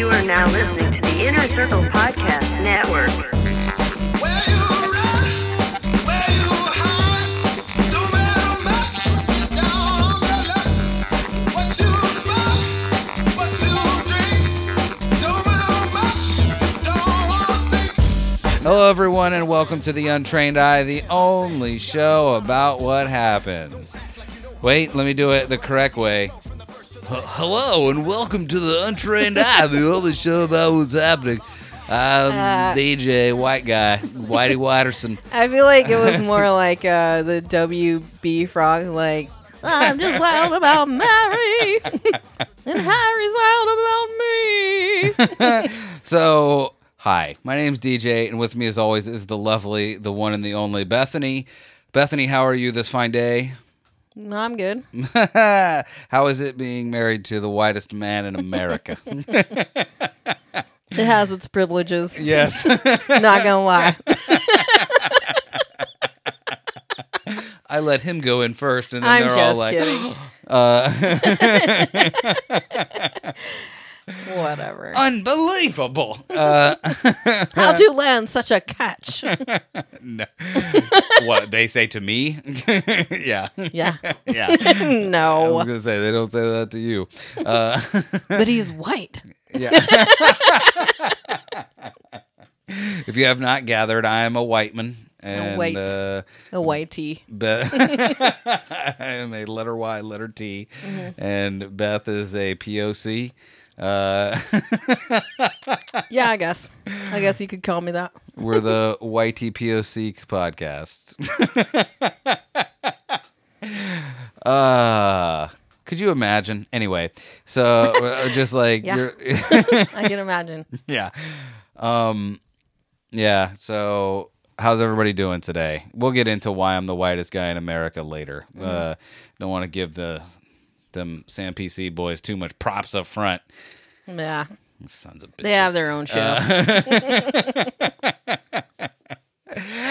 [0.00, 3.10] You are now listening to the Inner Circle Podcast Network.
[4.22, 5.26] Where you run,
[6.06, 7.28] where you hide,
[7.90, 9.04] don't matter much.
[9.50, 10.72] Down on the luck,
[11.54, 12.64] what you smoke,
[13.36, 13.76] what you
[14.08, 14.42] drink,
[15.20, 16.24] don't matter much.
[16.82, 17.92] Don't wanna think.
[18.62, 23.94] Hello, everyone, and welcome to the Untrained Eye, the only show about what happens.
[24.62, 26.30] Wait, let me do it the correct way.
[27.12, 31.40] Hello, and welcome to the Untrained Eye, the only show about what's happening.
[31.88, 35.18] I'm Uh, DJ White Guy, Whitey Watterson.
[35.32, 39.28] I feel like it was more like uh, the WB frog, like
[39.64, 43.68] I'm just wild about Mary, and Harry's wild
[45.26, 45.76] about me.
[46.04, 50.32] So, hi, my name's DJ, and with me, as always, is the lovely, the one
[50.32, 51.46] and the only Bethany.
[51.92, 53.54] Bethany, how are you this fine day?
[54.16, 54.82] No, I'm good.
[56.08, 58.96] how is it being married to the whitest man in America?
[60.90, 62.20] It has its privileges.
[62.20, 62.64] yes.
[63.08, 63.96] Not gonna lie.
[67.70, 70.16] I let him go in first, and then I'm they're all like, kidding.
[70.48, 70.92] uh,
[74.34, 74.92] Whatever.
[74.96, 76.18] unbelievable.
[76.28, 76.74] Uh,
[77.54, 79.24] How'd you land such a catch?
[80.02, 80.24] no.
[81.24, 82.38] what they say to me?
[83.10, 83.96] yeah, yeah.
[84.26, 84.56] yeah.
[84.82, 85.44] No.
[85.44, 87.08] I was gonna say they don't say that to you.
[87.44, 87.80] Uh,
[88.28, 89.22] But he's white.
[89.54, 89.70] yeah.
[93.06, 94.96] if you have not gathered, I am a white man.
[95.22, 95.76] And, white.
[95.76, 97.20] Uh, A whitey.
[97.28, 101.22] Beth, I am a letter Y, letter T, Mm-hmm.
[101.22, 103.32] and Beth is a POC.
[103.80, 104.38] Uh,
[106.10, 106.68] Yeah, I guess.
[107.12, 108.12] I guess you could call me that.
[108.36, 111.16] we're the YT POC podcast.
[114.46, 115.48] uh,
[115.84, 116.66] could you imagine?
[116.72, 117.10] Anyway,
[117.44, 118.96] so uh, just like Yeah.
[118.96, 120.66] you're, I can imagine.
[120.86, 121.10] yeah,
[121.76, 122.40] um,
[123.10, 123.52] yeah.
[123.56, 125.84] So how's everybody doing today?
[125.92, 128.44] We'll get into why I'm the whitest guy in America later.
[128.56, 128.64] Mm-hmm.
[128.64, 128.94] Uh,
[129.38, 130.22] don't want to give the
[130.92, 133.42] them Sam PC boys too much props up front.
[134.06, 134.46] Yeah.
[134.86, 135.42] Sons of bitches.
[135.42, 136.38] They have their own show.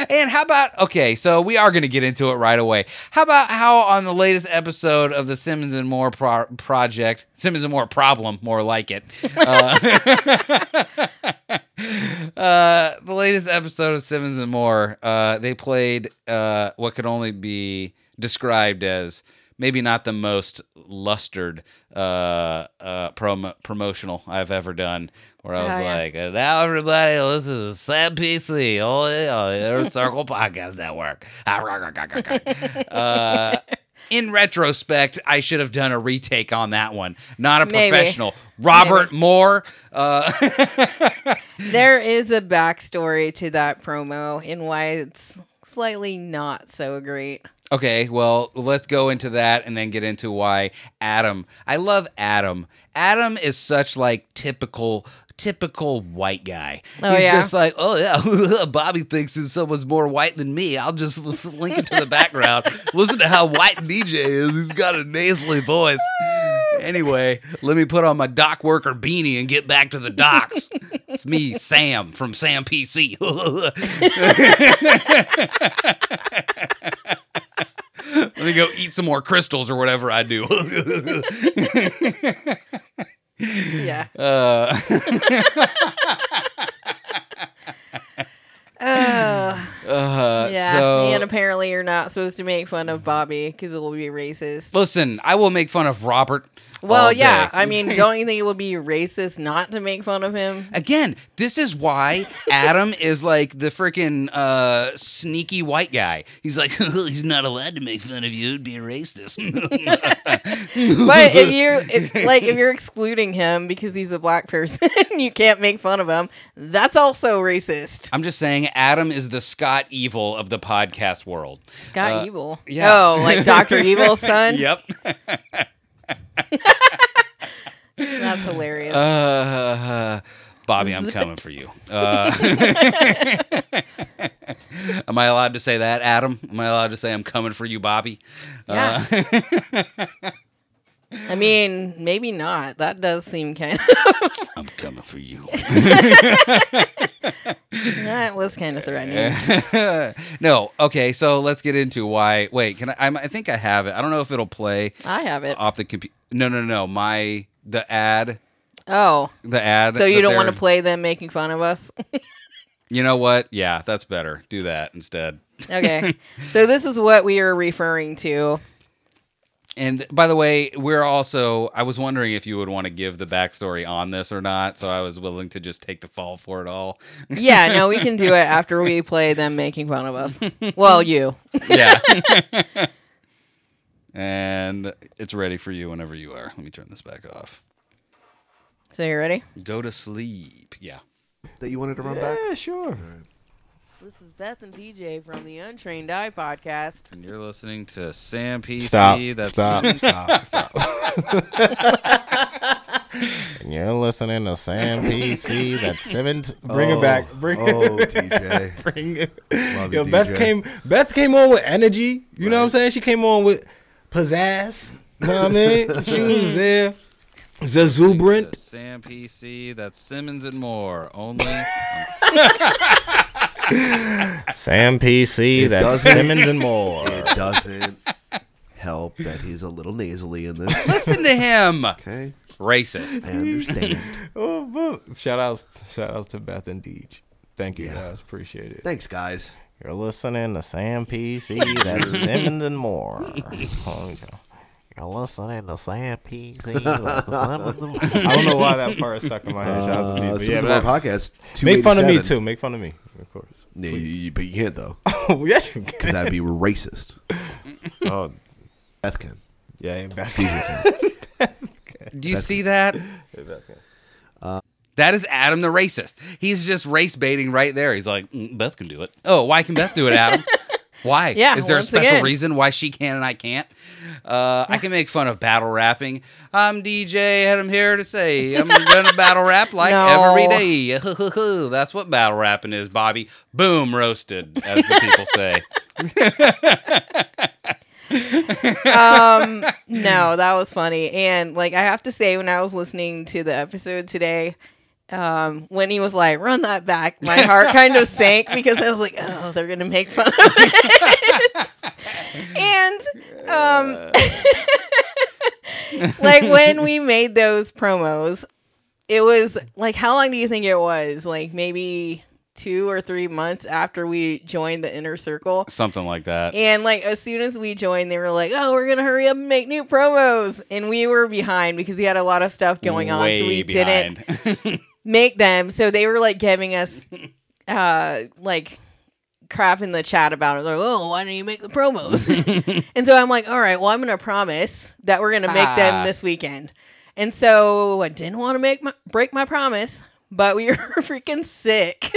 [0.10, 1.16] And how about okay?
[1.16, 2.86] So we are going to get into it right away.
[3.12, 7.64] How about how on the latest episode of the Simmons and Moore pro- project, Simmons
[7.64, 9.04] and Moore problem, more like it.
[9.36, 9.78] Uh,
[12.38, 17.32] uh, the latest episode of Simmons and Moore, uh, they played uh, what could only
[17.32, 19.24] be described as
[19.60, 21.64] maybe not the most lustered
[21.96, 25.12] uh, uh, prom- promotional I've ever done.
[25.44, 25.96] Where I was Oh, yeah.
[25.96, 31.26] like, now everybody listen to Sam PC, oh yeah, Inner Circle Podcast Network.
[32.92, 33.58] uh,
[34.10, 37.16] in retrospect, I should have done a retake on that one.
[37.38, 37.90] Not a Maybe.
[37.92, 38.34] professional.
[38.58, 39.64] Robert Moore.
[39.94, 40.32] Uh,
[41.60, 47.46] There is a backstory to that promo and why it's slightly not so great.
[47.72, 51.46] Okay, well, let's go into that and then get into why Adam.
[51.68, 52.66] I love Adam.
[52.96, 55.06] Adam is such like typical
[55.38, 56.82] typical white guy.
[57.02, 57.32] Oh, He's yeah?
[57.32, 60.78] just like, "Oh yeah, Bobby thinks that someone's more white than me.
[60.78, 62.66] I'll just listen, link it to the background.
[62.94, 64.50] Listen to how white DJ is.
[64.50, 66.00] He's got a nasally voice."
[66.80, 70.70] Anyway, let me put on my dock worker beanie and get back to the docks.
[71.08, 73.18] it's me, Sam from Sam PC.
[78.20, 80.46] Let me go eat some more crystals or whatever I do.
[83.40, 84.08] Yeah.
[84.18, 84.80] uh,
[88.82, 90.74] Uh, uh, yeah.
[90.74, 94.08] So and apparently you're not supposed to make fun of Bobby because it will be
[94.08, 94.74] racist.
[94.74, 96.46] listen, I will make fun of Robert.
[96.82, 97.50] Well, yeah.
[97.52, 100.68] I mean, don't you think it would be racist not to make fun of him?
[100.74, 106.24] Again, this is why Adam is like the freaking uh, sneaky white guy.
[106.42, 108.50] He's like, he's not allowed to make fun of you.
[108.50, 109.40] It'd be racist.
[111.10, 114.88] But if you if, like if you're excluding him because he's a black person,
[115.18, 116.30] you can't make fun of him.
[116.56, 118.10] That's also racist.
[118.14, 121.60] I'm just saying, Adam is the Scott Evil of the podcast world.
[121.82, 122.60] Scott Uh, Evil.
[122.68, 122.92] yeah.
[122.94, 124.56] Oh, like Doctor Evil's son.
[124.58, 124.82] Yep.
[127.98, 128.96] That's hilarious.
[128.96, 130.22] Uh,
[130.66, 131.70] Bobby, I'm coming for you.
[131.92, 132.32] Uh,
[135.08, 136.40] am I allowed to say that, Adam?
[136.50, 138.20] Am I allowed to say I'm coming for you, Bobby?
[138.68, 139.04] yeah.
[141.30, 142.78] I mean, maybe not.
[142.78, 144.32] That does seem kind of.
[144.56, 145.48] I'm coming for you.
[147.72, 149.34] that was kind of threatening.
[150.40, 151.14] no, okay.
[151.14, 152.50] So let's get into why.
[152.52, 152.96] Wait, can I?
[153.00, 153.96] I'm, I think I have it.
[153.96, 155.58] I don't know if it'll play I have it.
[155.58, 156.14] off the computer.
[156.32, 156.86] No, no, no.
[156.88, 158.40] My the ad.
[158.88, 159.96] Oh, The ad.
[159.96, 161.92] so you don't want to play them making fun of us?
[162.92, 163.48] You know what?
[163.52, 164.42] Yeah, that's better.
[164.50, 165.40] Do that instead.
[165.70, 166.16] Okay.
[166.52, 168.60] so this is what we are referring to.
[169.80, 171.70] And by the way, we're also.
[171.74, 174.78] I was wondering if you would want to give the backstory on this or not.
[174.78, 177.00] So I was willing to just take the fall for it all.
[177.30, 180.38] Yeah, no, we can do it after we play them making fun of us.
[180.76, 181.34] Well, you.
[181.70, 181.98] Yeah.
[184.14, 186.52] and it's ready for you whenever you are.
[186.58, 187.64] Let me turn this back off.
[188.92, 189.46] So you ready?
[189.64, 190.76] Go to sleep.
[190.82, 191.00] Yeah.
[191.62, 192.38] That you wanted to run back?
[192.50, 192.98] Yeah, sure.
[194.02, 197.12] This is Beth and DJ from the Untrained Eye podcast.
[197.12, 198.84] And you're listening to Sam PC.
[198.84, 199.20] Stop.
[199.36, 199.86] That's Stop.
[199.98, 200.72] Stop, stop.
[203.60, 205.82] And you're listening to Sam PC.
[205.82, 206.54] That's Simmons.
[206.64, 207.30] Bring it oh, back.
[207.34, 208.12] Bring oh, it.
[208.12, 208.84] TJ.
[208.94, 209.38] Bring it.
[209.52, 210.38] Love Yo, you, Beth DJ.
[210.38, 210.64] came.
[210.86, 212.24] Beth came on with energy.
[212.38, 212.92] You know what I'm saying?
[212.92, 213.66] She came on with
[214.12, 214.94] pizzazz.
[215.20, 215.88] You know what I mean?
[216.04, 216.94] She was there.
[217.62, 218.56] Zazubrant.
[218.56, 219.76] Sam PC.
[219.76, 221.12] That's Simmons and Moore.
[221.14, 221.44] Only.
[223.70, 225.64] Sam PC.
[225.64, 227.10] It That's Simmons and more.
[227.10, 227.98] It doesn't
[228.76, 230.88] help that he's a little nasally in this.
[230.88, 231.86] Listen to him.
[231.86, 233.26] Okay, Racist.
[233.26, 234.00] I understand.
[234.36, 237.22] Oh, shout outs, shout outs to Beth and Deej.
[237.58, 237.96] Thank you Yeah.
[237.96, 238.84] guys, appreciate it.
[238.84, 239.58] Thanks, guys.
[239.84, 241.84] You're listening to Sam PC.
[241.84, 243.26] That's Simmons and Moore.
[243.88, 244.38] Oh, yeah.
[244.98, 246.84] You're listening to Sam PC.
[246.84, 248.00] That's Simmons and Moore.
[248.04, 249.84] I don't know why that part stuck in my head.
[249.84, 251.64] Shout out Uh, yeah, but podcast.
[251.64, 252.40] make fun of me too.
[252.40, 253.50] Make fun of me, of course.
[253.82, 254.98] Yeah, you- you- but you can't though,
[255.30, 255.84] Oh, yes, you can.
[255.84, 256.14] because can.
[256.14, 257.14] that'd be racist.
[258.06, 258.32] Oh,
[259.02, 259.38] Beth can.
[259.80, 260.36] yeah, ain't Beth.
[260.36, 262.20] Can.
[262.20, 262.96] Do you see that?
[264.96, 266.16] That is Adam the racist.
[266.40, 267.94] He's just race baiting right there.
[267.96, 269.12] He's like, "Mm, Beth can do it.
[269.24, 270.44] Oh, why can Beth do it, Adam?
[271.04, 271.30] Why?
[271.30, 272.24] Yeah, Is there a once special again.
[272.26, 273.66] reason why she can and I can't?
[274.26, 276.22] Uh, I can make fun of battle rapping.
[276.54, 280.30] I'm DJ, and I'm here to say I'm gonna battle rap like No.
[280.32, 280.98] every day.
[281.70, 283.30] That's what battle rapping is, Bobby.
[283.54, 285.62] Boom, roasted, as the people say.
[288.86, 291.12] Um, no, that was funny.
[291.12, 294.56] And like I have to say, when I was listening to the episode today,
[295.12, 298.92] um, when he was like, "Run that back," my heart kind of sank because I
[298.92, 301.72] was like, "Oh, they're gonna make fun of it."
[302.58, 303.02] and
[303.48, 304.12] um,
[306.22, 308.46] like when we made those promos,
[309.08, 311.26] it was like, how long do you think it was?
[311.26, 312.24] Like maybe
[312.56, 315.66] two or three months after we joined the inner circle.
[315.70, 316.54] Something like that.
[316.54, 319.38] And like as soon as we joined, they were like, "Oh, we're gonna hurry up
[319.38, 322.82] and make new promos," and we were behind because we had a lot of stuff
[322.82, 324.24] going on, so we behind.
[324.46, 325.72] didn't make them.
[325.72, 327.06] So they were like giving us,
[327.68, 328.78] uh, like
[329.50, 330.64] crap in the chat about it.
[330.64, 332.28] They're like, "Oh, why don't you make the promos?"
[332.96, 335.76] and so I'm like, "All right, well, I'm gonna promise that we're gonna make Ah.
[335.76, 336.72] them this weekend."
[337.18, 341.44] And so I didn't want to make my break my promise, but we were freaking
[341.44, 342.12] sick.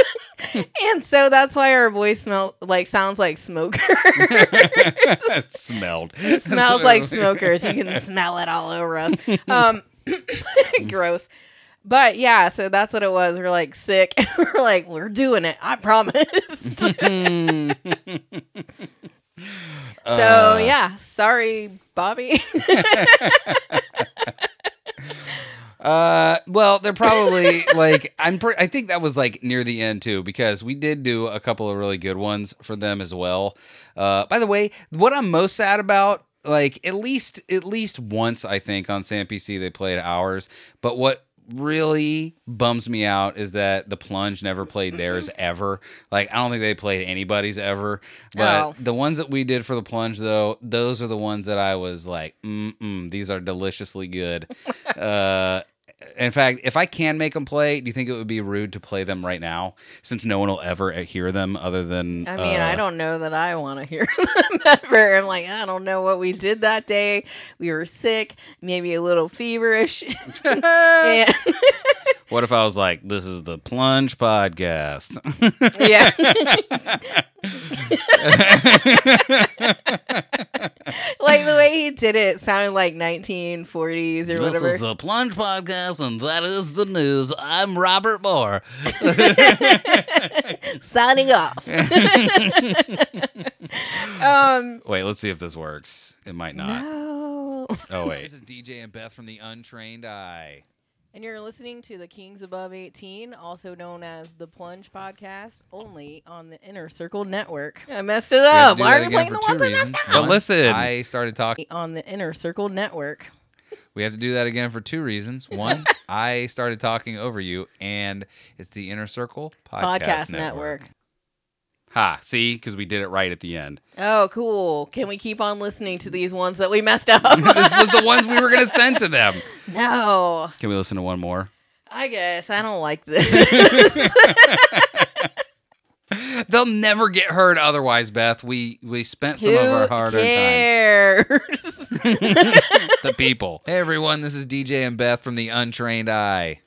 [0.84, 3.80] and so that's why our voice smell like sounds like smoker.
[3.84, 6.12] it smelled.
[6.18, 7.64] It smells like smokers.
[7.64, 9.14] You can smell it all over us.
[9.48, 9.82] Um,
[10.88, 11.28] gross.
[11.84, 13.36] But yeah, so that's what it was.
[13.36, 14.14] We're like sick.
[14.38, 15.56] we're like, we're doing it.
[15.60, 16.78] I promised.
[16.78, 16.94] so
[20.06, 20.60] Uh.
[20.64, 22.42] yeah, sorry, Bobby.
[25.80, 28.38] Uh, well, they're probably like I'm.
[28.38, 31.40] Pre- I think that was like near the end too, because we did do a
[31.40, 33.56] couple of really good ones for them as well.
[33.96, 38.44] Uh, by the way, what I'm most sad about, like at least at least once
[38.44, 40.48] I think on Sam PC they played ours,
[40.82, 45.80] but what really bums me out is that the plunge never played theirs ever.
[46.10, 48.00] Like i don't think they played anybody's ever.
[48.36, 48.74] But Oh.
[48.78, 51.74] the ones that we did for the plunge though those are the ones that i
[51.76, 54.46] was like mm these are deliciously good.
[54.96, 55.62] Uh
[56.16, 58.72] in fact, if I can make them play, do you think it would be rude
[58.72, 62.26] to play them right now, since no one will ever hear them other than?
[62.28, 65.16] I mean, uh, I don't know that I want to hear them ever.
[65.16, 67.24] I'm like, I don't know what we did that day.
[67.58, 70.02] We were sick, maybe a little feverish.
[70.44, 71.34] and,
[72.32, 75.18] What if I was like, "This is the Plunge podcast"?
[75.78, 76.10] yeah.
[81.20, 84.60] like the way he did it sounded like 1940s or this whatever.
[84.60, 87.34] This is the Plunge podcast, and that is the news.
[87.38, 88.62] I'm Robert Moore.
[90.80, 91.68] Signing off.
[94.22, 96.16] um, Wait, let's see if this works.
[96.24, 96.82] It might not.
[96.82, 97.66] no.
[97.90, 100.62] Oh wait, this is DJ and Beth from the Untrained Eye.
[101.14, 106.22] And you're listening to the Kings Above 18, also known as the Plunge Podcast, only
[106.26, 107.82] on the Inner Circle Network.
[107.90, 108.78] I messed it up.
[108.78, 109.92] Why are you playing for the two ones I reasons.
[109.92, 111.66] messed But listen, I started talking.
[111.70, 113.26] On the Inner Circle Network.
[113.94, 115.50] We have to do that again for two reasons.
[115.50, 118.24] One, I started talking over you, and
[118.56, 120.80] it's the Inner Circle Podcast, Podcast Network.
[120.80, 120.90] Network.
[121.94, 122.54] Ha, see?
[122.54, 123.80] Because we did it right at the end.
[123.98, 124.86] Oh, cool.
[124.86, 127.22] Can we keep on listening to these ones that we messed up?
[127.22, 129.34] this was the ones we were going to send to them.
[129.72, 130.50] no.
[130.58, 131.50] Can we listen to one more?
[131.90, 134.08] I guess I don't like this.
[136.48, 138.42] They'll never get heard otherwise, Beth.
[138.44, 141.40] We we spent some of our hard earned time.
[143.02, 143.62] The people.
[143.66, 146.60] Hey everyone, this is DJ and Beth from the Untrained Eye.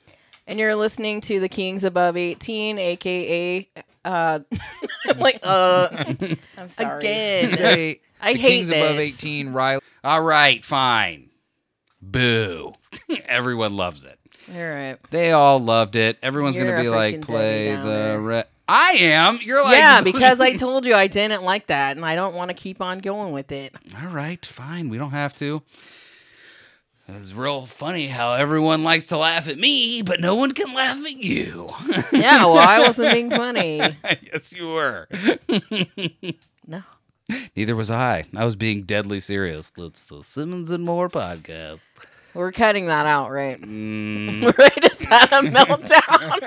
[0.48, 3.68] and you're listening to the Kings Above 18, aka
[4.06, 4.40] uh
[5.18, 5.88] like uh
[6.56, 6.98] I'm sorry.
[6.98, 7.48] Again.
[7.48, 9.80] Say I the hate Kings above 18 Riley.
[10.04, 11.30] All right, fine.
[12.00, 12.72] Boo.
[13.26, 14.18] Everyone loves it.
[14.54, 14.96] All right.
[15.10, 16.18] They all loved it.
[16.22, 18.20] Everyone's You're going to a be like freaking play Debbie the Downer.
[18.20, 19.38] re- I am.
[19.42, 22.48] You're like yeah, because I told you I didn't like that and I don't want
[22.50, 23.74] to keep on going with it.
[24.00, 24.88] All right, fine.
[24.88, 25.62] We don't have to.
[27.08, 30.98] It's real funny how everyone likes to laugh at me, but no one can laugh
[31.04, 31.70] at you.
[32.12, 33.76] Yeah, well, I wasn't being funny.
[34.22, 35.08] yes, you were.
[36.68, 36.82] No.
[37.54, 38.24] Neither was I.
[38.36, 39.70] I was being deadly serious.
[39.78, 41.78] It's the Simmons and Moore podcast.
[42.34, 43.60] We're cutting that out, right?
[43.60, 46.40] Mm, We're just had a meltdown.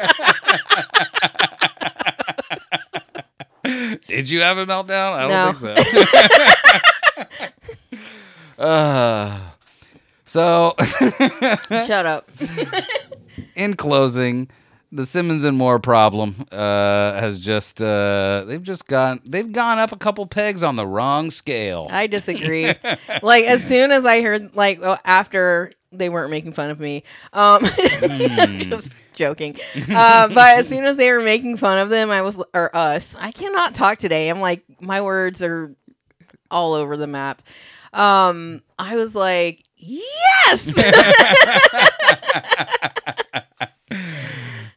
[4.07, 5.13] did you have a meltdown?
[5.13, 5.77] I don't think
[8.57, 8.63] so.
[8.63, 9.39] uh,
[10.29, 10.75] so,
[11.69, 12.29] Shut up.
[13.55, 14.47] in closing,
[14.91, 19.91] the Simmons and Moore problem uh, has just uh, they've just gone they've gone up
[19.91, 21.87] a couple pegs on the wrong scale.
[21.89, 22.73] I disagree.
[23.21, 27.03] like as soon as I heard like well, after they weren't making fun of me,
[27.33, 29.57] um, just joking.
[29.91, 33.15] Uh, but as soon as they were making fun of them, I was or us.
[33.17, 34.29] I cannot talk today.
[34.29, 35.73] I'm like my words are
[36.51, 37.41] all over the map.
[37.93, 40.67] Um, I was like, yes.
[40.77, 40.83] um,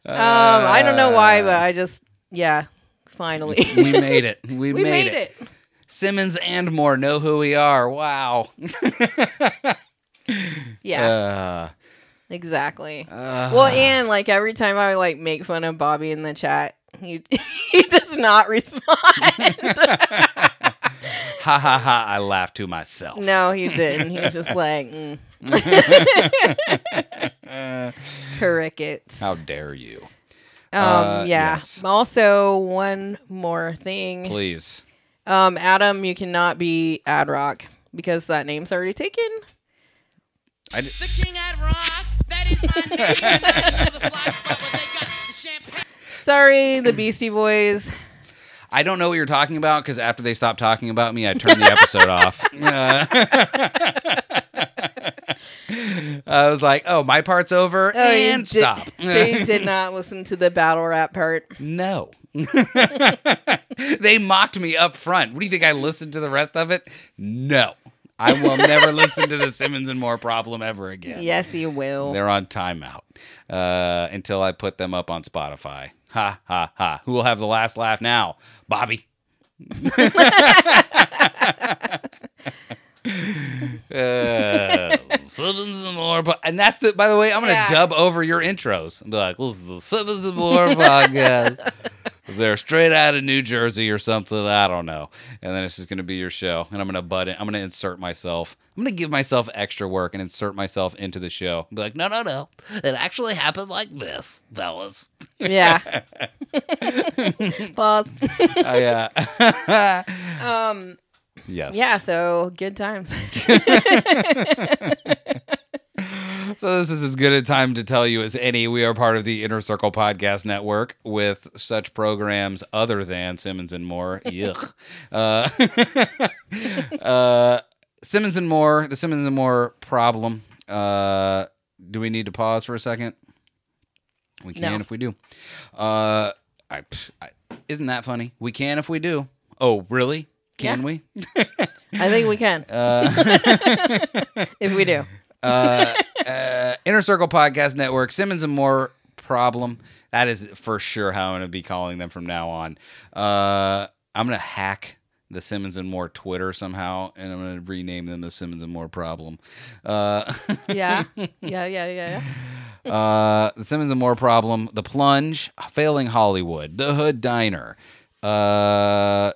[0.05, 2.65] I don't know why, but I just yeah.
[3.07, 4.39] Finally, we made it.
[4.49, 5.35] We, we made, made it.
[5.39, 5.47] it.
[5.85, 7.87] Simmons and Moore know who we are.
[7.89, 8.49] Wow.
[10.81, 11.05] Yeah.
[11.05, 11.69] Uh,
[12.29, 13.05] Exactly.
[13.11, 16.77] uh, well, and like every time I like make fun of Bobby in the chat,
[16.99, 17.23] he
[17.71, 18.81] he does not respond.
[21.43, 22.05] Ha ha ha!
[22.07, 23.17] I laughed to myself.
[23.19, 24.11] no, he didn't.
[24.11, 25.19] He was just like mm.
[28.37, 29.19] crickets.
[29.19, 29.99] How dare you?
[30.71, 31.55] um, uh, yeah.
[31.55, 31.83] yes.
[31.83, 34.23] Also, one more thing.
[34.25, 34.83] Please.
[35.27, 39.27] Um, Adam, you cannot be Ad Rock because that name's already taken.
[40.73, 43.07] I d- The king Ad Rock, that is my name.
[44.01, 45.83] The fly spot where they got the champagne.
[46.23, 47.91] Sorry, the Beastie Boys.
[48.73, 51.35] I don't know what you're talking about because after they stopped talking about me, I
[51.35, 52.43] turned the episode off.
[52.59, 53.05] Uh,
[56.25, 58.89] I was like, "Oh, my part's over," Oh, and stop.
[58.99, 61.59] so you did not listen to the battle rap part.
[61.59, 62.09] No.
[63.99, 65.33] they mocked me up front.
[65.33, 66.87] What do you think I listened to the rest of it?
[67.15, 67.75] No.
[68.17, 71.21] I will never listen to the Simmons and Moore problem ever again.
[71.21, 72.13] Yes, you will.
[72.13, 73.01] They're on timeout
[73.49, 75.91] uh, until I put them up on Spotify.
[76.13, 77.01] Ha ha ha.
[77.05, 78.37] Who will have the last laugh now?
[78.67, 79.07] Bobby.
[83.93, 86.93] uh, Simmons and Moore, po- and that's the.
[86.93, 87.67] By the way, I'm gonna Yeah.
[87.67, 89.01] dub over your intros.
[89.01, 91.71] and be like, "This is the Simmons and Moore podcast."
[92.27, 94.37] They're straight out of New Jersey or something.
[94.37, 95.09] I don't know.
[95.41, 97.35] And then it's just gonna be your show, and I'm gonna butt it.
[97.39, 98.55] I'm gonna insert myself.
[98.77, 101.67] I'm gonna give myself extra work and insert myself into the show.
[101.69, 102.49] Be like, no, no, no.
[102.75, 105.09] It actually happened like this, fellas.
[105.37, 105.79] Yeah.
[107.75, 108.13] Pause.
[108.65, 110.03] Oh, yeah.
[110.41, 110.97] Um.
[111.47, 111.75] yes.
[111.75, 111.97] Yeah.
[111.97, 113.13] So good times.
[116.57, 118.67] So this is as good a time to tell you as any.
[118.67, 123.71] We are part of the Inner Circle Podcast Network with such programs other than Simmons
[123.73, 124.21] and Moore.
[124.25, 124.73] Yuck.
[125.11, 125.49] Uh,
[127.01, 127.61] uh,
[128.03, 130.41] Simmons and Moore, the Simmons and Moore problem.
[130.67, 131.45] Uh,
[131.91, 133.13] do we need to pause for a second?
[134.43, 134.75] We can No.
[134.75, 135.15] if we do.
[135.77, 136.31] Uh,
[136.69, 136.83] I,
[137.21, 137.29] I,
[137.69, 138.33] isn't that funny?
[138.39, 139.27] We can if we do.
[139.61, 140.27] Oh, really?
[140.57, 140.85] Can Yeah.
[140.85, 141.01] we?
[141.93, 143.11] I think we can Uh,
[144.59, 145.05] if we do.
[145.43, 145.93] Uh,
[146.25, 149.77] uh, Inner Circle Podcast Network, Simmons and Moore problem.
[150.11, 152.77] That is for sure how I'm going to be calling them from now on.
[153.13, 154.97] Uh, I'm going to hack
[155.31, 158.71] the Simmons and Moore Twitter somehow, and I'm going to rename them the Simmons and
[158.71, 159.39] Moore problem.
[159.83, 160.31] Uh,
[160.69, 161.03] Yeah.
[161.15, 161.29] Yeah.
[161.41, 161.65] Yeah.
[161.65, 162.21] Yeah.
[162.85, 162.93] Yeah.
[162.93, 167.75] uh, the Simmons and Moore problem, the plunge, failing Hollywood, the Hood Diner,
[168.23, 169.33] Uh,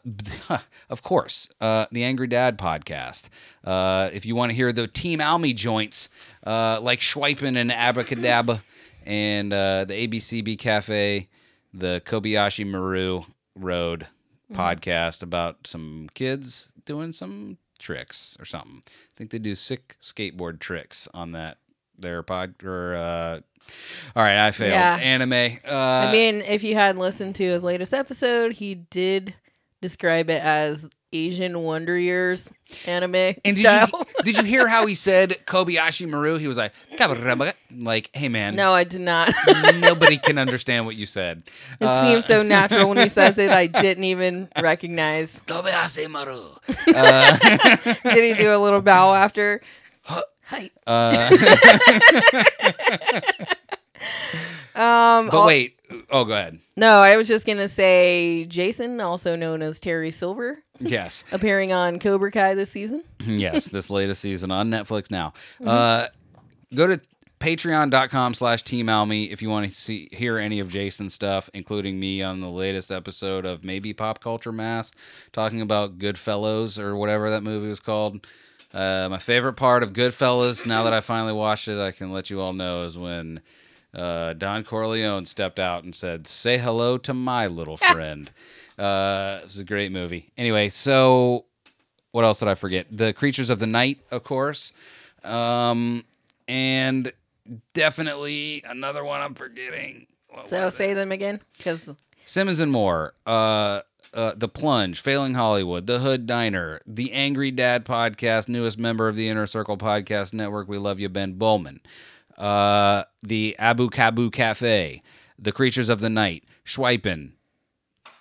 [0.90, 3.30] of course, uh, the Angry Dad podcast.
[3.64, 6.10] Uh, if you want to hear the Team Almy joints,
[6.46, 8.64] uh, like Schweipen and Abracadabra,
[9.06, 11.28] and uh, the ABCB Cafe,
[11.74, 13.24] the Kobayashi Maru
[13.56, 14.08] Road
[14.54, 18.82] podcast about some kids doing some tricks or something.
[18.86, 21.58] I think they do sick skateboard tricks on that
[22.00, 22.96] their pod or.
[22.96, 23.40] Uh,
[24.16, 24.72] all right, I failed.
[24.72, 24.98] Yeah.
[24.98, 25.60] Anime.
[25.68, 29.34] Uh, I mean, if you hadn't listened to his latest episode, he did
[29.82, 32.50] describe it as Asian Wonder Years
[32.86, 33.88] anime And did style.
[33.94, 36.38] you did you hear how he said Kobayashi Maru?
[36.38, 36.74] He was like,
[37.72, 39.34] like, hey man, no, I did not.
[39.76, 41.44] nobody can understand what you said.
[41.80, 43.52] It Uh, seems so natural when he says it.
[43.52, 45.40] I didn't even recognize.
[45.48, 46.44] Kobayashi Maru.
[48.14, 49.62] Did he do a little bow after?
[50.50, 50.70] Hi.
[50.88, 51.30] Uh,
[54.76, 55.80] Um, but wait,
[56.12, 56.60] oh, go ahead.
[56.76, 61.98] no, I was just gonna say Jason, also known as Terry Silver, Yes, appearing on
[62.00, 63.04] Cobra Kai this season.
[63.26, 65.34] yes, this latest season on Netflix now.
[65.66, 66.08] Uh,
[66.76, 67.02] go to
[67.40, 72.00] patreon.com slash team almy if you want to see hear any of jason's stuff including
[72.00, 74.92] me on the latest episode of maybe pop culture mass
[75.34, 78.26] talking about goodfellas or whatever that movie was called
[78.74, 82.32] uh, my favorite part of goodfellas now that i finally watched it i can let
[82.32, 83.40] you all know is when
[83.96, 88.32] uh, don corleone stepped out and said say hello to my little friend
[88.78, 91.46] uh, it was a great movie anyway so
[92.12, 92.88] what else did I forget?
[92.90, 94.72] The Creatures of the Night, of course.
[95.24, 96.04] Um,
[96.48, 97.12] and
[97.74, 100.08] definitely another one I'm forgetting.
[100.30, 100.96] What So say it?
[100.96, 101.90] them again, because
[102.26, 103.14] Simmons and Moore.
[103.28, 103.82] uh,
[104.14, 109.16] uh, The Plunge, Failing Hollywood, The Hood Diner, The Angry Dad Podcast, newest member of
[109.16, 110.68] the Inner Circle Podcast Network.
[110.68, 111.82] We love you, Ben Bowman.
[112.38, 115.02] Uh, the Abu Kabu Cafe,
[115.40, 117.32] The Creatures of the Night, Schweipen.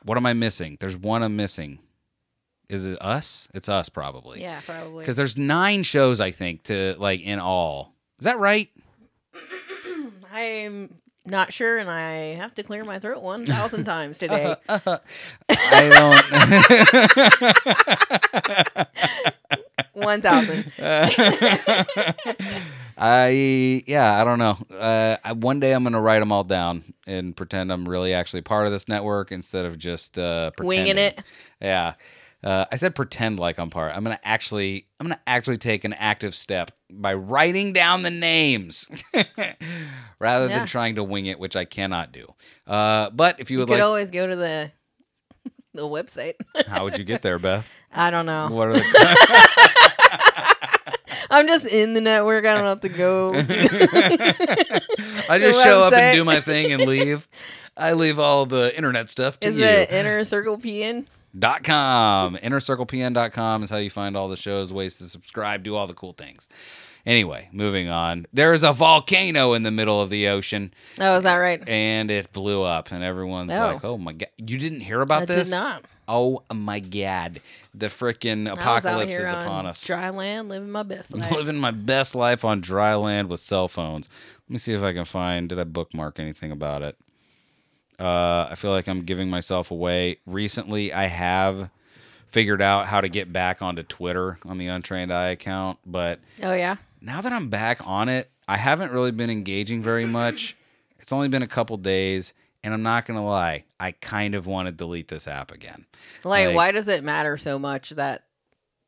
[0.05, 0.77] What am I missing?
[0.81, 1.81] There's one I'm missing.
[2.69, 3.49] Is it us?
[3.55, 4.41] It's us, probably.
[4.41, 5.03] yeah, probably.
[5.03, 7.95] Because there's nine shows, I think, to like in all.
[8.19, 8.71] Is that right?
[10.33, 10.95] I'm
[11.25, 14.55] not sure, and I have to clear my throat one thousand times today.
[14.69, 18.87] I don't.
[19.93, 20.71] One thousand.
[22.99, 24.57] I yeah, I don't know.
[24.75, 28.43] Uh, I, one day I'm gonna write them all down and pretend I'm really actually
[28.43, 31.23] part of this network instead of just uh, Winging it?
[31.61, 31.95] Yeah,
[32.43, 33.95] uh, I said pretend like I'm part.
[33.95, 38.89] I'm gonna actually I'm gonna actually take an active step by writing down the names
[40.19, 40.59] rather Yeah.
[40.59, 42.33] than trying to wing it, which I cannot do.
[42.67, 44.71] Uh, but if you You could like, always go to the
[45.75, 46.35] the website.
[46.67, 47.69] how would you get there, Beth?
[47.93, 48.49] I don't know.
[48.51, 49.93] What are the
[51.31, 52.45] I'm just in the network.
[52.45, 53.33] I don't have to go.
[55.29, 57.29] I just show up and do my thing and leave.
[57.77, 59.65] I leave all the internet stuff to Is you.
[59.65, 61.07] it Inner Circle PN?
[61.39, 65.87] dot com innercirclepn.com is how you find all the shows ways to subscribe do all
[65.87, 66.49] the cool things
[67.05, 71.25] anyway moving on there is a volcano in the middle of the ocean Oh, is
[71.25, 71.63] that right?
[71.69, 73.59] and it blew up and everyone's Oh.
[73.75, 75.85] like oh my god you didn't hear about I this did not.
[76.09, 77.41] Oh my god
[77.75, 81.31] the freaking I was out apocalypse is upon us Dry land, living my best life.
[81.31, 84.09] living my best life on dry land with cell phones.
[84.49, 85.49] Let me see if I can find.
[85.49, 86.97] Did I bookmark anything about it?
[87.99, 90.19] Uh, I feel like I'm giving myself away.
[90.27, 91.71] Recently, I have
[92.29, 96.53] figured out how to get back onto Twitter on the Untrained Eye account, but oh
[96.53, 96.77] yeah.
[97.01, 100.57] now that I'm back on it, I haven't really been engaging very much.
[100.99, 102.35] It's only been a couple days,
[102.67, 105.87] and I'm not gonna lie, I kind of want to delete this app again.
[106.25, 108.25] Like, Like- why does it matter so much that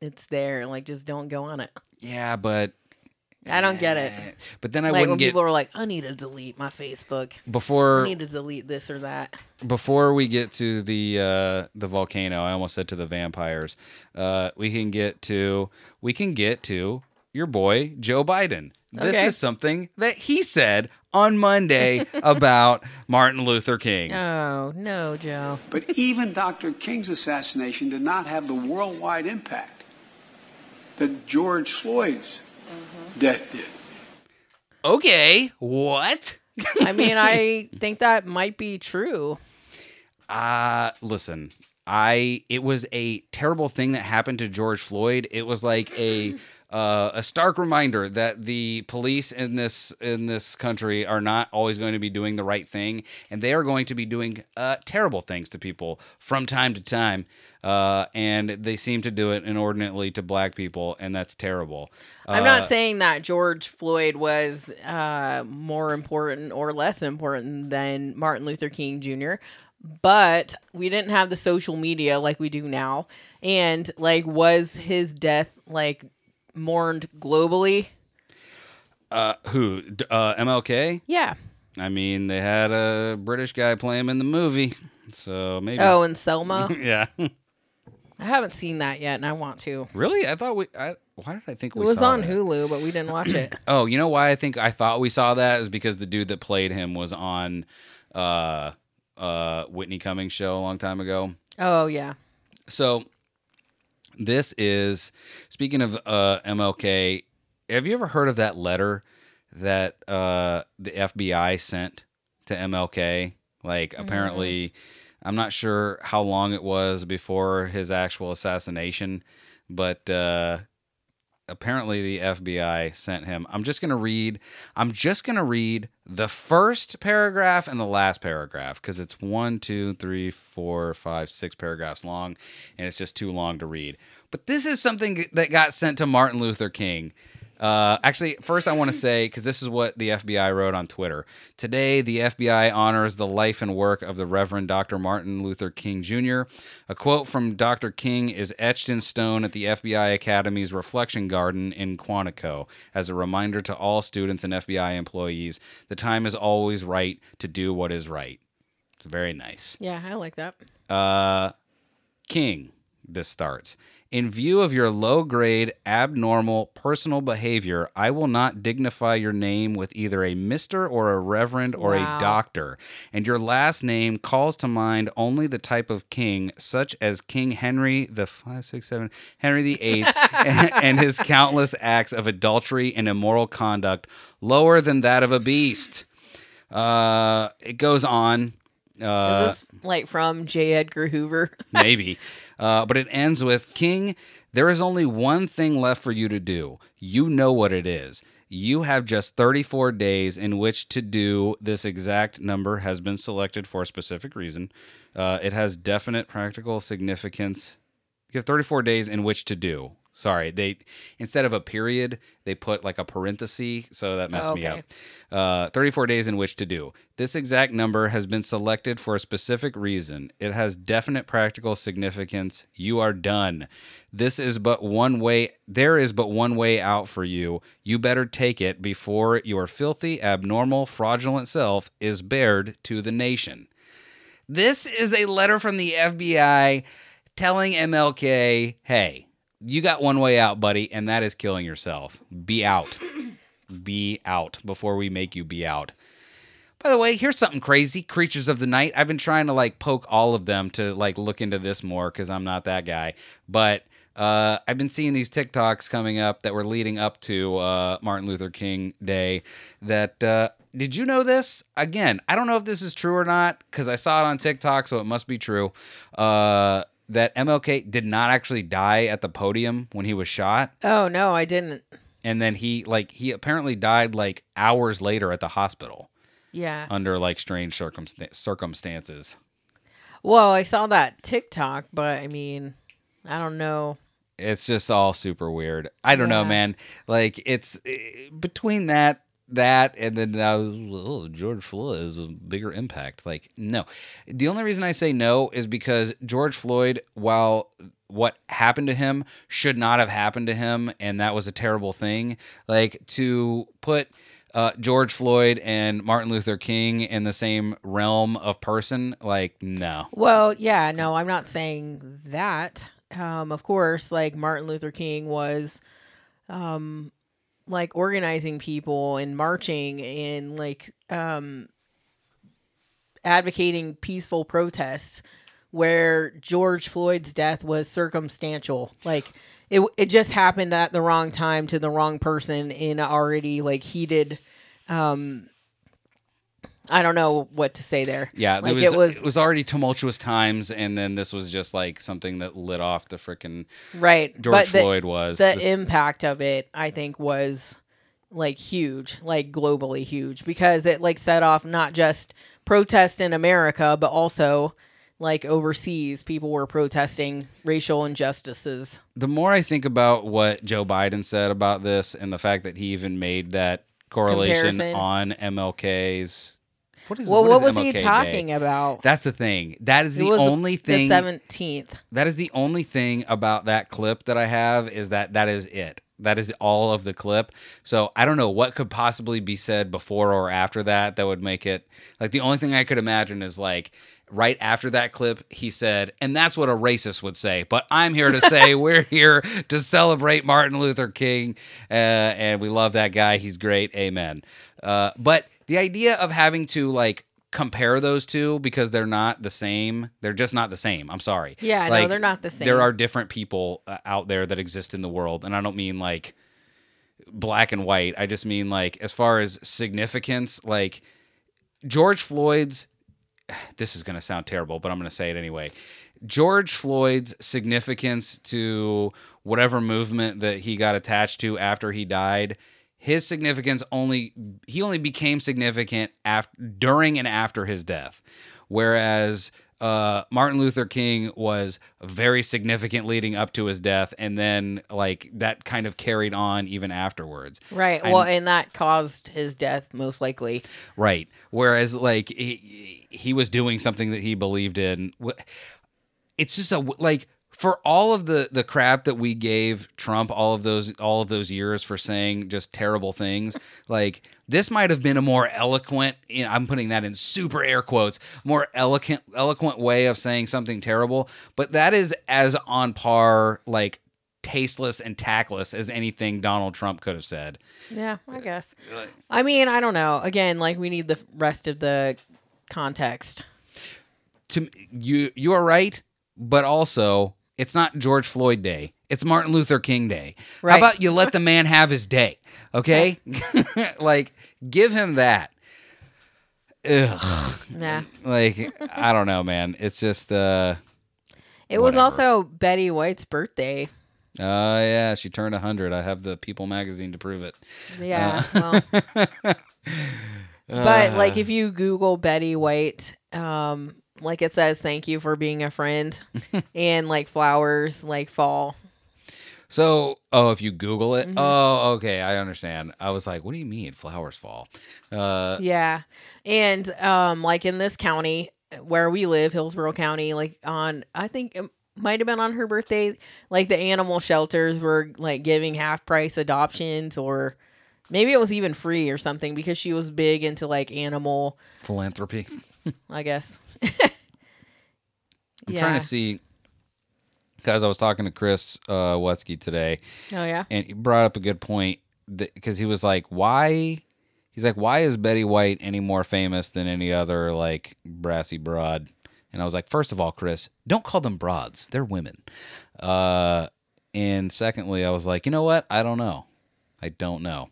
[0.01, 0.65] it's there?
[0.65, 1.71] Like, just don't go on it.
[1.99, 2.73] Yeah, but
[3.47, 4.13] I don't get it.
[4.61, 6.69] but then I like when wouldn't get people are like, I need to delete my
[6.69, 7.31] Facebook.
[7.49, 9.41] before I need to delete this or that.
[9.65, 13.77] before we get to the uh, the volcano, I almost said to the vampires.
[14.13, 15.69] Uh, we can get to
[16.01, 18.71] we can get to your boy Joe Biden.
[18.91, 19.27] This Okay.
[19.27, 24.13] is something that he said on Monday about Martin Luther King.
[24.13, 25.59] Oh no, Joe.
[25.69, 26.71] But even Dr.
[26.71, 29.83] King's assassination did not have the worldwide impact
[30.97, 32.41] that George Floyd's
[33.17, 33.65] death did.
[34.85, 36.37] Okay, what?
[36.81, 39.37] I mean, I think that might be true.
[40.27, 41.51] Uh listen,
[41.87, 45.27] I it was a terrible thing that happened to George Floyd.
[45.31, 46.35] It was like a
[46.71, 51.77] uh, a stark reminder that the police in this in this country are not always
[51.79, 54.75] going to be doing the right thing, and they are going to be doing uh,
[54.85, 57.25] terrible things to people from time to time.
[57.63, 61.91] Uh, and they seem to do it inordinately to black people, and that's terrible.
[62.27, 68.17] I'm Uh, not saying that George Floyd was uh, more important or less important than
[68.17, 69.33] Martin Luther King Jr.,
[70.01, 73.07] but we didn't have the social media like we do now.
[73.41, 76.05] And like, was his death like
[76.59, 77.87] mourned globally?
[79.11, 79.81] Uh, who?
[79.81, 81.01] D- Uh, MLK.
[81.07, 81.33] Yeah.
[81.77, 84.73] I mean, they had a British guy play him in the movie,
[85.13, 85.79] so maybe.
[85.79, 86.69] Oh, and Selma.
[86.79, 87.05] yeah.
[87.17, 89.87] I haven't seen that yet, and I want to.
[89.93, 90.27] really?
[90.27, 90.67] I thought we.
[90.77, 92.29] I, why did I think we saw It we was saw on that?
[92.29, 93.53] Hulu, but we didn't watch it.
[93.67, 96.27] Oh, you know why I think I thought we saw that is because the dude
[96.29, 97.65] that played him was on
[98.13, 98.71] uh
[99.17, 101.33] uh Whitney Cummings show a long time ago.
[101.57, 102.13] Oh yeah.
[102.67, 103.05] So
[104.19, 105.11] this is
[105.49, 107.23] speaking of uh MLK,
[107.69, 109.03] have you ever heard of that letter
[109.53, 112.05] that uh the FBI sent
[112.45, 113.33] to MLK?
[113.63, 114.73] Like apparently
[115.23, 119.23] I'm not sure how long it was before his actual assassination,
[119.69, 120.59] but uh
[121.49, 123.45] apparently the FBI sent him.
[123.49, 124.39] I'm just going to read
[124.75, 129.59] I'm just going to read the first paragraph and the last paragraph cuz it's one,
[129.59, 132.37] two, three, four, five, six paragraphs long
[132.77, 133.97] and it's just too long to read.
[134.31, 137.13] But this is something that got sent to Martin Luther King.
[137.59, 140.87] Uh, actually, first I want to say because this is what the FBI wrote on
[140.87, 141.25] Twitter.
[141.57, 144.97] Today, the FBI honors the life and work of the Reverend Dr.
[144.97, 146.43] Martin Luther King Jr.
[146.87, 147.91] A quote from Dr.
[147.91, 153.13] King is etched in stone at the FBI Academy's Reflection Garden in Quantico as a
[153.13, 157.91] reminder to all students and FBI employees: the time is always right to do what
[157.91, 158.39] is right.
[158.95, 159.77] It's very nice.
[159.79, 160.55] Yeah, I like that.
[160.89, 161.51] Uh,
[162.27, 162.71] King,
[163.07, 163.75] this starts.
[164.11, 169.75] In view of your low grade, abnormal personal behavior, I will not dignify your name
[169.75, 170.89] with either a Mr.
[170.89, 172.17] or a Reverend or Wow.
[172.17, 172.79] a Doctor.
[173.13, 177.51] And your last name calls to mind only the type of king, such as King
[177.51, 182.95] Henry the five, six, seven, Henry the Eighth, and, and his countless acts of adultery
[182.95, 184.07] and immoral conduct,
[184.41, 186.05] lower than that of a beast.
[186.71, 188.53] Uh, it goes on.
[188.99, 190.73] Uh, Is this like from J.
[190.73, 191.51] Edgar Hoover?
[191.71, 192.17] maybe.
[192.59, 194.15] Uh, but it ends with King,
[194.51, 196.77] there is only one thing left for you to do.
[196.97, 198.21] You know what it is.
[198.49, 203.67] You have just 34 days in which to do this exact number has been selected
[203.67, 204.71] for a specific reason.
[205.15, 207.77] Uh, it has definite practical significance.
[208.33, 209.91] You have 34 days in which to do.
[210.19, 210.77] Sorry, they
[211.17, 214.79] instead of a period, they put like a parenthesis, so that messed me Okay.
[214.79, 214.85] up.
[215.31, 216.91] Uh, 34 days in which to do.
[217.15, 220.31] This exact number has been selected for a specific reason.
[220.37, 222.65] It has definite practical significance.
[222.75, 223.69] You are done.
[224.11, 227.61] This is but one way, there is but one way out for you.
[227.85, 233.67] You better take it before your filthy, abnormal, fraudulent self is bared to the nation.
[234.49, 236.83] This is a letter from the FBI
[237.37, 239.27] telling MLK, hey,
[239.61, 242.21] you got one way out, buddy, and that is killing yourself.
[242.45, 242.99] Be out.
[243.83, 245.91] Be out before we make you be out.
[246.81, 248.01] By the way, here's something crazy.
[248.01, 248.93] Creatures of the Night.
[248.95, 252.09] I've been trying to like poke all of them to like look into this more
[252.09, 253.15] because I'm not that guy.
[253.49, 253.83] But
[254.15, 258.27] uh, I've been seeing these TikToks coming up that were leading up to uh, Martin
[258.27, 259.43] Luther King Day.
[259.81, 261.63] That uh, did you know this?
[261.75, 264.37] Again, I don't know if this is true or not because I saw it on
[264.37, 265.73] TikTok, so it must be true.
[267.09, 271.33] That MLK did not actually die at the podium when he was shot, Oh no,
[271.33, 271.83] I didn't.
[272.23, 276.11] and then he like he apparently died like hours later at the hospital
[276.51, 276.85] Yeah.
[276.89, 279.37] under like strange circumsta- circumstances.
[280.21, 282.75] Well, I saw that TikTok, but I mean,
[283.25, 283.97] I don't know.
[284.37, 285.89] It's just all super weird.
[286.03, 286.75] I don't know, man.
[287.07, 292.71] Like it's eh, between that that and then now oh, George Floyd is a bigger
[292.71, 293.25] impact.
[293.25, 293.85] Like no,
[294.27, 297.71] the only reason I say no is because George Floyd, while
[298.07, 301.93] what happened to him should not have happened to him, and that was a terrible
[301.93, 302.37] thing.
[302.67, 304.09] Like to put
[304.53, 310.07] uh, George Floyd and Martin Luther King in the same realm of person, like no.
[310.11, 312.89] Well, yeah, no, I'm not saying that.
[313.15, 315.81] Um, of course, like Martin Luther King was,
[316.47, 317.11] um,
[317.69, 321.69] like organizing people and marching and like um,
[323.23, 325.21] advocating peaceful protests.
[325.71, 329.31] Where George Floyd's death was circumstantial, like
[329.69, 333.83] it, it just happened at the wrong time to the wrong person in already like
[333.83, 334.39] heated.
[334.87, 335.47] Um,
[336.89, 338.31] I don't know what to say there.
[338.33, 341.99] Yeah, like it, was, it was already tumultuous times, and then this was just like
[341.99, 345.37] something that lit off the freaking right George but the- Floyd was.
[345.37, 347.77] the The- impact of it i think was
[348.31, 352.33] like huge like globally huge because it like set off not just
[352.65, 354.73] protests in america but also
[355.19, 361.25] like overseas people were protesting racial injustices the more I think about what Joe Biden
[361.25, 364.95] said about this, and the fact that he even made that correlation Comparison.
[364.95, 366.58] on MLK's
[367.09, 368.01] What is well, what what, is was he MLK Day?
[368.03, 369.01] talking about?
[369.03, 369.77] That's the thing.
[369.81, 371.09] That is It the only thing.
[371.09, 371.95] The seventeenth.
[372.11, 375.65] that is the only thing about that clip that I have is that that is
[375.67, 376.01] it.
[376.19, 377.51] That is all of the clip.
[377.83, 381.43] So I don't know what could possibly be said before or after that that would
[381.43, 381.87] make it
[382.19, 383.91] like the only thing I could imagine is like
[384.31, 387.63] right after that clip he said, and that's what a racist would say.
[387.63, 391.55] But I'm here to say we're here to celebrate Martin Luther King,
[391.89, 393.37] uh, and we love that guy.
[393.37, 393.95] He's great.
[393.95, 394.43] Amen.
[394.83, 399.51] Uh, but the idea of having to like compare those two because they're not the
[399.51, 400.09] same.
[400.19, 401.11] They're just not the same.
[401.11, 401.57] I'm sorry.
[401.61, 402.65] Yeah, no, they're not the same.
[402.65, 405.75] There are different people uh, out there that exist in the world, and I don't
[405.75, 406.33] mean like
[407.31, 408.15] black and white.
[408.17, 411.01] I just mean like as far as significance, like
[411.85, 412.87] George Floyd's.
[413.77, 415.71] This is going to sound terrible, but I'm going to say it anyway.
[416.25, 419.11] George Floyd's significance to
[419.43, 422.57] whatever movement that he got attached to after he died,
[422.99, 424.33] his significance only
[424.67, 428.21] he only became significant after during and after his death,
[428.67, 434.81] whereas uh, Martin Luther King was very significant leading up to his death, and then
[434.89, 437.61] like that kind of carried on even afterwards.
[437.71, 438.01] Right.
[438.03, 440.63] And- well, and that caused his death most likely.
[440.97, 441.29] Right.
[441.51, 445.13] Whereas like he, he was doing something that he believed in.
[446.37, 447.27] It's just a like
[447.59, 451.27] for all of the the crap that we gave Trump all of those all of
[451.27, 453.57] those years for saying just terrible things.
[453.89, 456.15] like this might have been a more eloquent.
[456.29, 458.17] You know, I'm putting that in super air quotes.
[458.45, 461.29] More eloquent eloquent way of saying something terrible.
[461.57, 463.99] But that is as on par like
[464.41, 467.57] tasteless and tactless as anything Donald Trump could have said.
[467.91, 468.73] Yeah, I guess.
[469.29, 470.21] I mean, I don't know.
[470.23, 472.15] Again, like we need the rest of the
[472.69, 473.43] context.
[474.47, 476.01] to you you are right,
[476.37, 478.93] but also it's not George Floyd Day.
[479.09, 480.35] It's Martin Luther King Day.
[480.61, 480.71] Right.
[480.71, 482.39] How about you let the man have his day?
[482.73, 483.19] Okay?
[483.99, 484.31] like
[484.67, 485.51] give him that.
[486.89, 487.59] Ugh.
[487.77, 488.03] Yeah.
[488.23, 489.75] Like I don't know, man.
[489.77, 490.75] It's just uh
[491.67, 493.89] It was also Betty White's birthday.
[494.39, 495.91] uh yeah, she turned 100.
[495.91, 497.55] I have the People magazine to prove it.
[497.99, 498.41] Yeah.
[498.53, 498.81] Uh.
[498.93, 499.05] well.
[500.69, 505.63] but like if you Google Betty White, um, like it says thank you for being
[505.63, 506.19] a friend
[506.75, 508.75] and like flowers like fall.
[509.71, 511.29] So, oh, if you Google Mm-hmm.
[511.29, 512.93] it, oh, okay, I understand.
[512.99, 514.67] I was like, what do you mean flowers fall?
[515.11, 516.01] Uh, Yeah.
[516.45, 518.49] And um like in this county
[518.81, 522.65] where we live, Hillsborough County, like on I think it might have been on her
[522.65, 523.17] birthday,
[523.49, 527.55] like the animal shelters were like giving half price adoptions or
[528.09, 532.47] maybe it was even free or something because she was big into like animal, philanthropy.
[533.09, 533.59] I guess.
[535.67, 536.39] I'm trying to see
[537.57, 539.99] because I was talking to Chris uh, Wetsky today,
[540.31, 540.63] Oh yeah.
[540.71, 541.99] and he brought up a good point
[542.33, 543.99] because he was like, "Why?"
[544.51, 549.09] He's like, "Why is Betty White any more famous than any other like brassy broad?"
[549.51, 552.41] And I was like, first of all, Chris, don't call them broads; they're women."
[552.99, 553.67] Uh,
[554.13, 555.85] and secondly, I was like, you know what?
[555.89, 556.45] I don't know.
[557.01, 557.69] I don't know.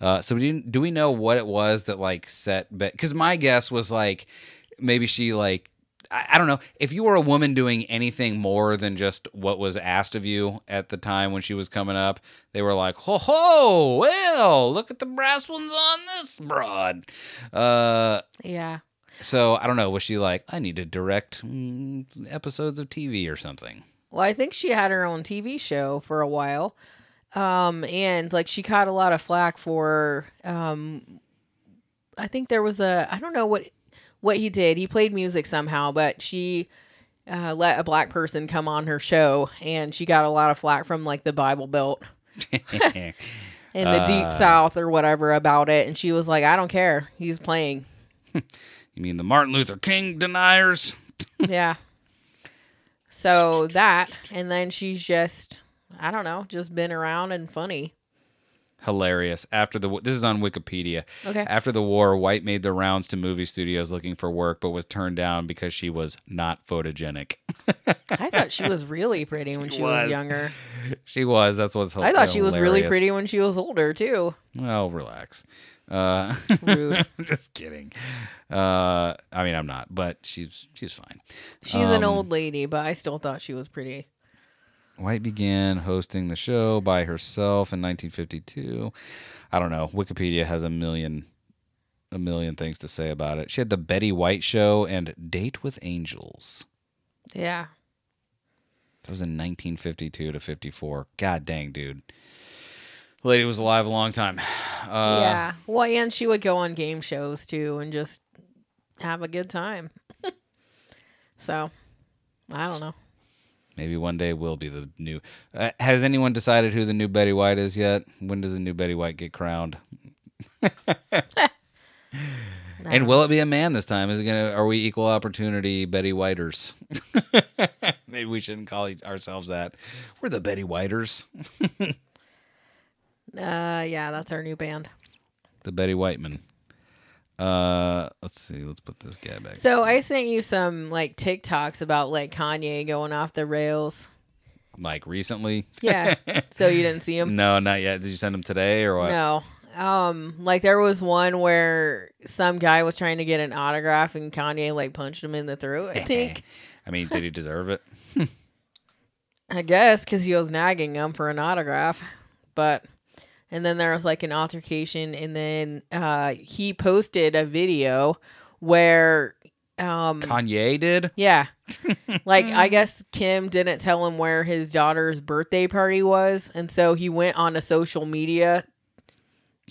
[0.00, 2.66] Uh, so do, do we know what it was that like set?
[2.76, 4.26] Bet because my guess was like
[4.78, 5.70] maybe she like
[6.10, 9.76] I, don't know if you were a woman doing anything more than just what was
[9.76, 12.20] asked of you at the time when she was coming up.
[12.52, 17.06] They were like, ho ho, well, look at the brass ones on this broad.
[17.52, 18.80] Uh, Yeah.
[19.20, 19.90] so I don't know.
[19.90, 23.82] Was she like, I need to direct mm, episodes of TV or something?
[24.10, 26.76] Well, I think she had her own TV show for a while.
[27.34, 31.18] Um, and like she caught a lot of flack for um
[32.16, 33.64] I think there was a I don't know what
[34.24, 34.78] what he did.
[34.78, 36.66] He played music somehow, but she
[37.30, 40.58] uh, let a black person come on her show and she got a lot of
[40.58, 42.02] flack from like the Bible Belt
[42.50, 43.12] in
[43.74, 47.08] the deep south or whatever about it and she was like, I don't care.
[47.18, 47.84] He's playing.
[48.96, 50.94] You mean the Martin Luther King deniers?
[51.40, 51.74] yeah.
[53.08, 55.62] So that and then she's just
[55.98, 57.92] I don't know, just been around and funny.
[58.84, 59.46] Hilarious.
[59.52, 61.04] After the this is on Wikipedia.
[61.26, 61.44] Okay.
[61.46, 64.84] After the war, White made the rounds to movie studios looking for work, but was
[64.84, 67.36] turned down because she was not photogenic.
[68.10, 70.10] I thought she was really pretty when she was, was.
[70.10, 70.50] younger.
[71.04, 71.56] she was.
[71.56, 71.92] That's what's.
[71.94, 72.16] Hilarious.
[72.16, 74.34] I thought she was really pretty when she was older too.
[74.58, 75.44] Well, relax.
[75.90, 77.06] Uh, Rude.
[77.18, 77.92] I'm just kidding.
[78.50, 81.20] Uh, I mean, I'm not, but she's she's fine.
[81.62, 84.08] She's an Um, old lady, but I still thought she was pretty.
[84.96, 88.92] White began hosting the show by herself in 1952.
[89.50, 89.88] I don't know.
[89.88, 91.26] Wikipedia has a million
[92.12, 93.50] a million things to say about it.
[93.50, 96.64] She had the Betty White show and Date with Angels.
[97.34, 97.66] Yeah.
[99.02, 101.06] That was in 1952 to 54.
[101.16, 102.02] God dang, dude.
[103.22, 104.40] The lady was alive a long time.
[104.84, 105.52] Uh, yeah.
[105.66, 108.20] Well, and she would go on game shows too and just
[109.00, 109.88] have a good time.
[111.38, 111.70] so,
[112.52, 112.94] I don't know.
[113.76, 115.20] Maybe one day we'll be the new.
[115.54, 118.04] Uh, has anyone decided who the new Betty White is yet?
[118.20, 119.76] When does the new Betty White get crowned?
[122.84, 124.10] and will it be a man this time?
[124.10, 124.50] Is it gonna?
[124.50, 126.74] Are we equal opportunity Betty Whiters?
[128.08, 129.74] Maybe we shouldn't call ourselves that.
[130.20, 131.24] We're the Betty Whiters,
[133.36, 134.88] Uh, yeah, that's our new band.
[135.64, 136.38] the Betty Whiteman.
[137.38, 138.58] Uh, let's see.
[138.62, 139.56] Let's put this guy back.
[139.56, 144.08] So I sent you some like TikToks about like Kanye going off the rails.
[144.78, 145.66] like recently.
[145.82, 146.14] Yeah.
[146.50, 147.34] so you didn't see him?
[147.36, 148.00] No, not yet.
[148.02, 149.10] Did you send him today or what?
[149.10, 149.42] No.
[149.76, 154.32] Um, like there was one where some guy was trying to get an autograph and
[154.32, 155.96] Kanye like punched him in the throat.
[155.96, 156.42] I think.
[156.86, 157.82] I mean, did he deserve it?
[159.50, 162.02] I guess because he was nagging him for an autograph,
[162.54, 162.84] but
[163.50, 168.16] and then there was like an altercation, and then uh he posted a video
[168.58, 169.34] where
[169.78, 171.10] um Kanye did.
[171.16, 171.46] yeah,
[172.24, 176.94] like I guess Kim didn't tell him where his daughter's birthday party was, and so
[176.94, 178.64] he went on to social media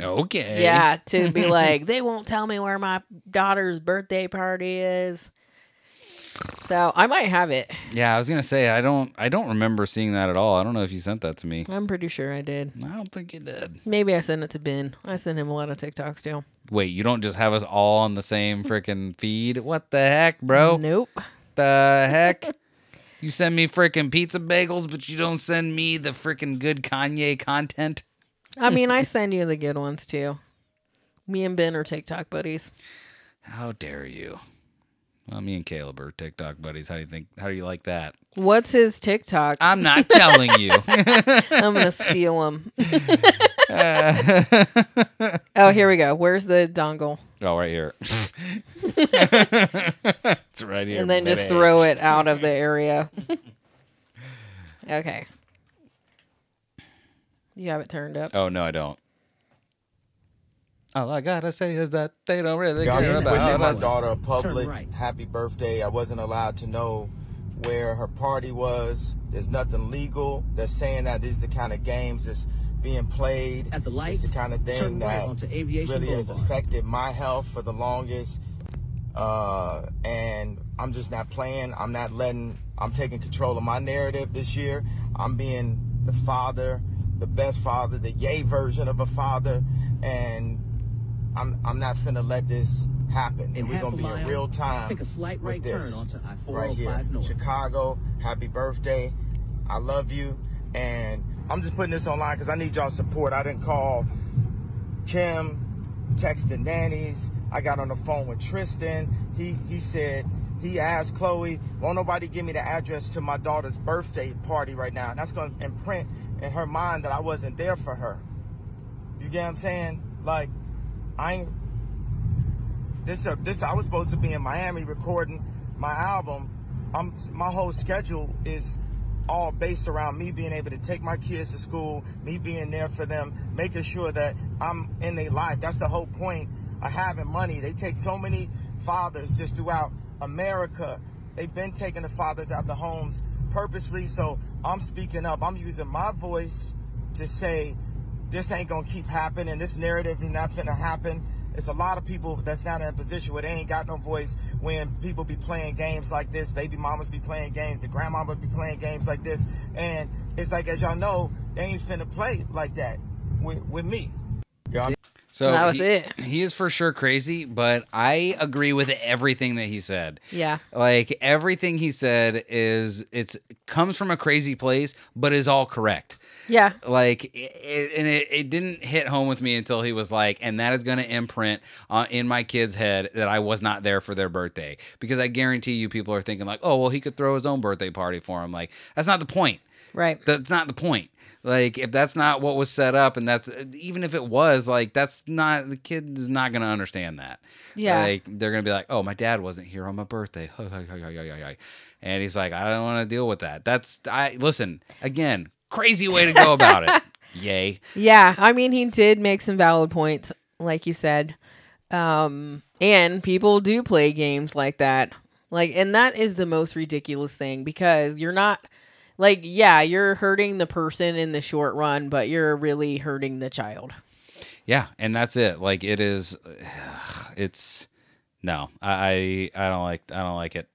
[0.01, 0.63] Okay.
[0.63, 5.31] Yeah, to be like, they won't tell me where my daughter's birthday party is.
[6.63, 7.71] So I might have it.
[7.91, 9.13] Yeah, I was gonna say I don't.
[9.17, 10.55] I don't remember seeing that at all.
[10.55, 11.65] I don't know if you sent that to me.
[11.69, 12.71] I'm pretty sure I did.
[12.83, 13.79] I don't think you did.
[13.85, 14.95] Maybe I sent it to Ben.
[15.05, 16.43] I sent him a lot of TikToks too.
[16.71, 19.57] Wait, you don't just have us all on the same freaking feed?
[19.57, 20.77] What the heck, bro?
[20.77, 21.09] Nope.
[21.55, 22.55] The heck?
[23.21, 27.39] You send me freaking pizza bagels, but you don't send me the freaking good Kanye
[27.39, 28.03] content.
[28.57, 30.37] I mean, I send you the good ones too.
[31.27, 32.71] Me and Ben are TikTok buddies.
[33.41, 34.39] How dare you?
[35.29, 36.89] Well, me and Caleb are TikTok buddies.
[36.89, 37.27] How do you think?
[37.37, 38.15] How do you like that?
[38.35, 39.57] What's his TikTok?
[39.61, 40.71] I'm not telling you.
[40.87, 42.71] I'm gonna steal him.
[45.55, 46.13] oh, here we go.
[46.13, 47.19] Where's the dongle?
[47.41, 47.93] oh, right here.
[48.81, 51.01] it's right here.
[51.01, 53.09] and then just throw it out of the area.
[54.89, 55.25] okay.
[57.55, 58.31] You have it turned up.
[58.33, 58.97] Oh no, I don't.
[60.95, 63.69] All I gotta say is that they don't really Y'all care just wishing about my
[63.69, 63.79] us.
[63.79, 65.81] daughter a public happy birthday.
[65.81, 67.09] I wasn't allowed to know
[67.63, 69.15] where her party was.
[69.31, 70.43] There's nothing legal.
[70.55, 72.45] They're saying that these are the kind of games that's
[72.83, 73.73] being played.
[73.73, 76.29] At the light, it's the kind of turn thing right that onto Aviation really has
[76.29, 78.39] affected my health for the longest.
[79.15, 81.73] Uh, and I'm just not playing.
[81.75, 82.57] I'm not letting.
[82.77, 84.83] I'm taking control of my narrative this year.
[85.15, 86.81] I'm being the father,
[87.17, 89.63] the best father, the yay version of a father,
[90.03, 90.59] and
[91.35, 93.53] I'm I'm not finna let this happen.
[93.55, 94.87] And we're gonna be in real time.
[94.87, 97.27] take a slight with right turn onto I-405 right here, North.
[97.27, 97.99] Chicago.
[98.21, 99.13] Happy birthday!
[99.69, 100.37] I love you,
[100.73, 103.33] and I'm just putting this online because I need y'all support.
[103.33, 104.05] I didn't call
[105.07, 107.31] Kim, text the nannies.
[107.51, 109.15] I got on the phone with Tristan.
[109.37, 110.25] He he said
[110.61, 114.93] he asked Khloé, "Won't nobody give me the address to my daughter's birthday party right
[114.93, 116.07] now?" And that's gonna imprint
[116.41, 118.19] in her mind that I wasn't there for her.
[119.19, 120.03] You get what I'm saying?
[120.23, 120.49] Like,
[121.17, 121.47] I.
[123.05, 125.43] This uh, this I was supposed to be in Miami recording
[125.77, 126.49] my album.
[126.93, 128.77] I'm my whole schedule is
[129.27, 132.89] all based around me being able to take my kids to school, me being there
[132.89, 135.59] for them, making sure that I'm in their life.
[135.61, 136.49] That's the whole point
[136.81, 137.59] of having money.
[137.59, 138.49] They take so many
[138.85, 140.99] fathers just throughout America.
[141.35, 144.07] They've been taking the fathers out of the homes purposely.
[144.07, 145.41] So I'm speaking up.
[145.41, 146.73] I'm using my voice
[147.15, 147.75] to say
[148.33, 149.53] this ain't gonna keep happening.
[149.53, 151.23] And this narrative is not gonna happen.
[151.55, 153.95] It's a lot of people that's not in a position where they ain't got no
[153.95, 156.49] voice when people be playing games like this.
[156.51, 157.79] Baby mamas be playing games.
[157.79, 159.45] The grandmama be playing games like this.
[159.75, 162.97] And it's like, as y'all know, they ain't finna play like that
[163.39, 164.11] with, with me.
[164.71, 164.95] Y'all
[165.33, 166.19] So That was he, it.
[166.19, 170.19] He is for sure crazy, but I agree with everything that he said.
[170.29, 170.59] Yeah.
[170.71, 176.17] Like everything he said is it's comes from a crazy place, but is all correct.
[176.47, 176.73] Yeah.
[176.85, 180.59] Like, it, and it, it didn't hit home with me until he was like, and
[180.59, 184.01] that is going to imprint uh, in my kid's head that I was not there
[184.01, 184.77] for their birthday.
[184.99, 187.59] Because I guarantee you, people are thinking, like, oh, well, he could throw his own
[187.59, 188.51] birthday party for him.
[188.51, 189.61] Like, that's not the point.
[189.93, 190.23] Right.
[190.25, 191.09] That's not the point.
[191.45, 194.93] Like, if that's not what was set up, and that's even if it was, like,
[194.93, 197.41] that's not the kid is not going to understand that.
[197.75, 198.01] Yeah.
[198.01, 200.49] Like, they're going to be like, oh, my dad wasn't here on my birthday.
[202.01, 203.65] And he's like, I don't want to deal with that.
[203.65, 207.03] That's, I, listen, again, crazy way to go about it.
[207.33, 207.81] Yay.
[207.93, 211.35] Yeah, I mean, he did make some valid points, like you said.
[211.91, 215.13] Um, and people do play games like that.
[215.49, 218.65] Like, and that is the most ridiculous thing because you're not,
[219.17, 223.49] like, yeah, you're hurting the person in the short run, but you're really hurting the
[223.49, 223.91] child.
[224.65, 225.59] Yeah, and that's it.
[225.59, 226.37] Like it is
[227.37, 227.87] it's
[228.41, 230.67] no, I I don't like I don't like it.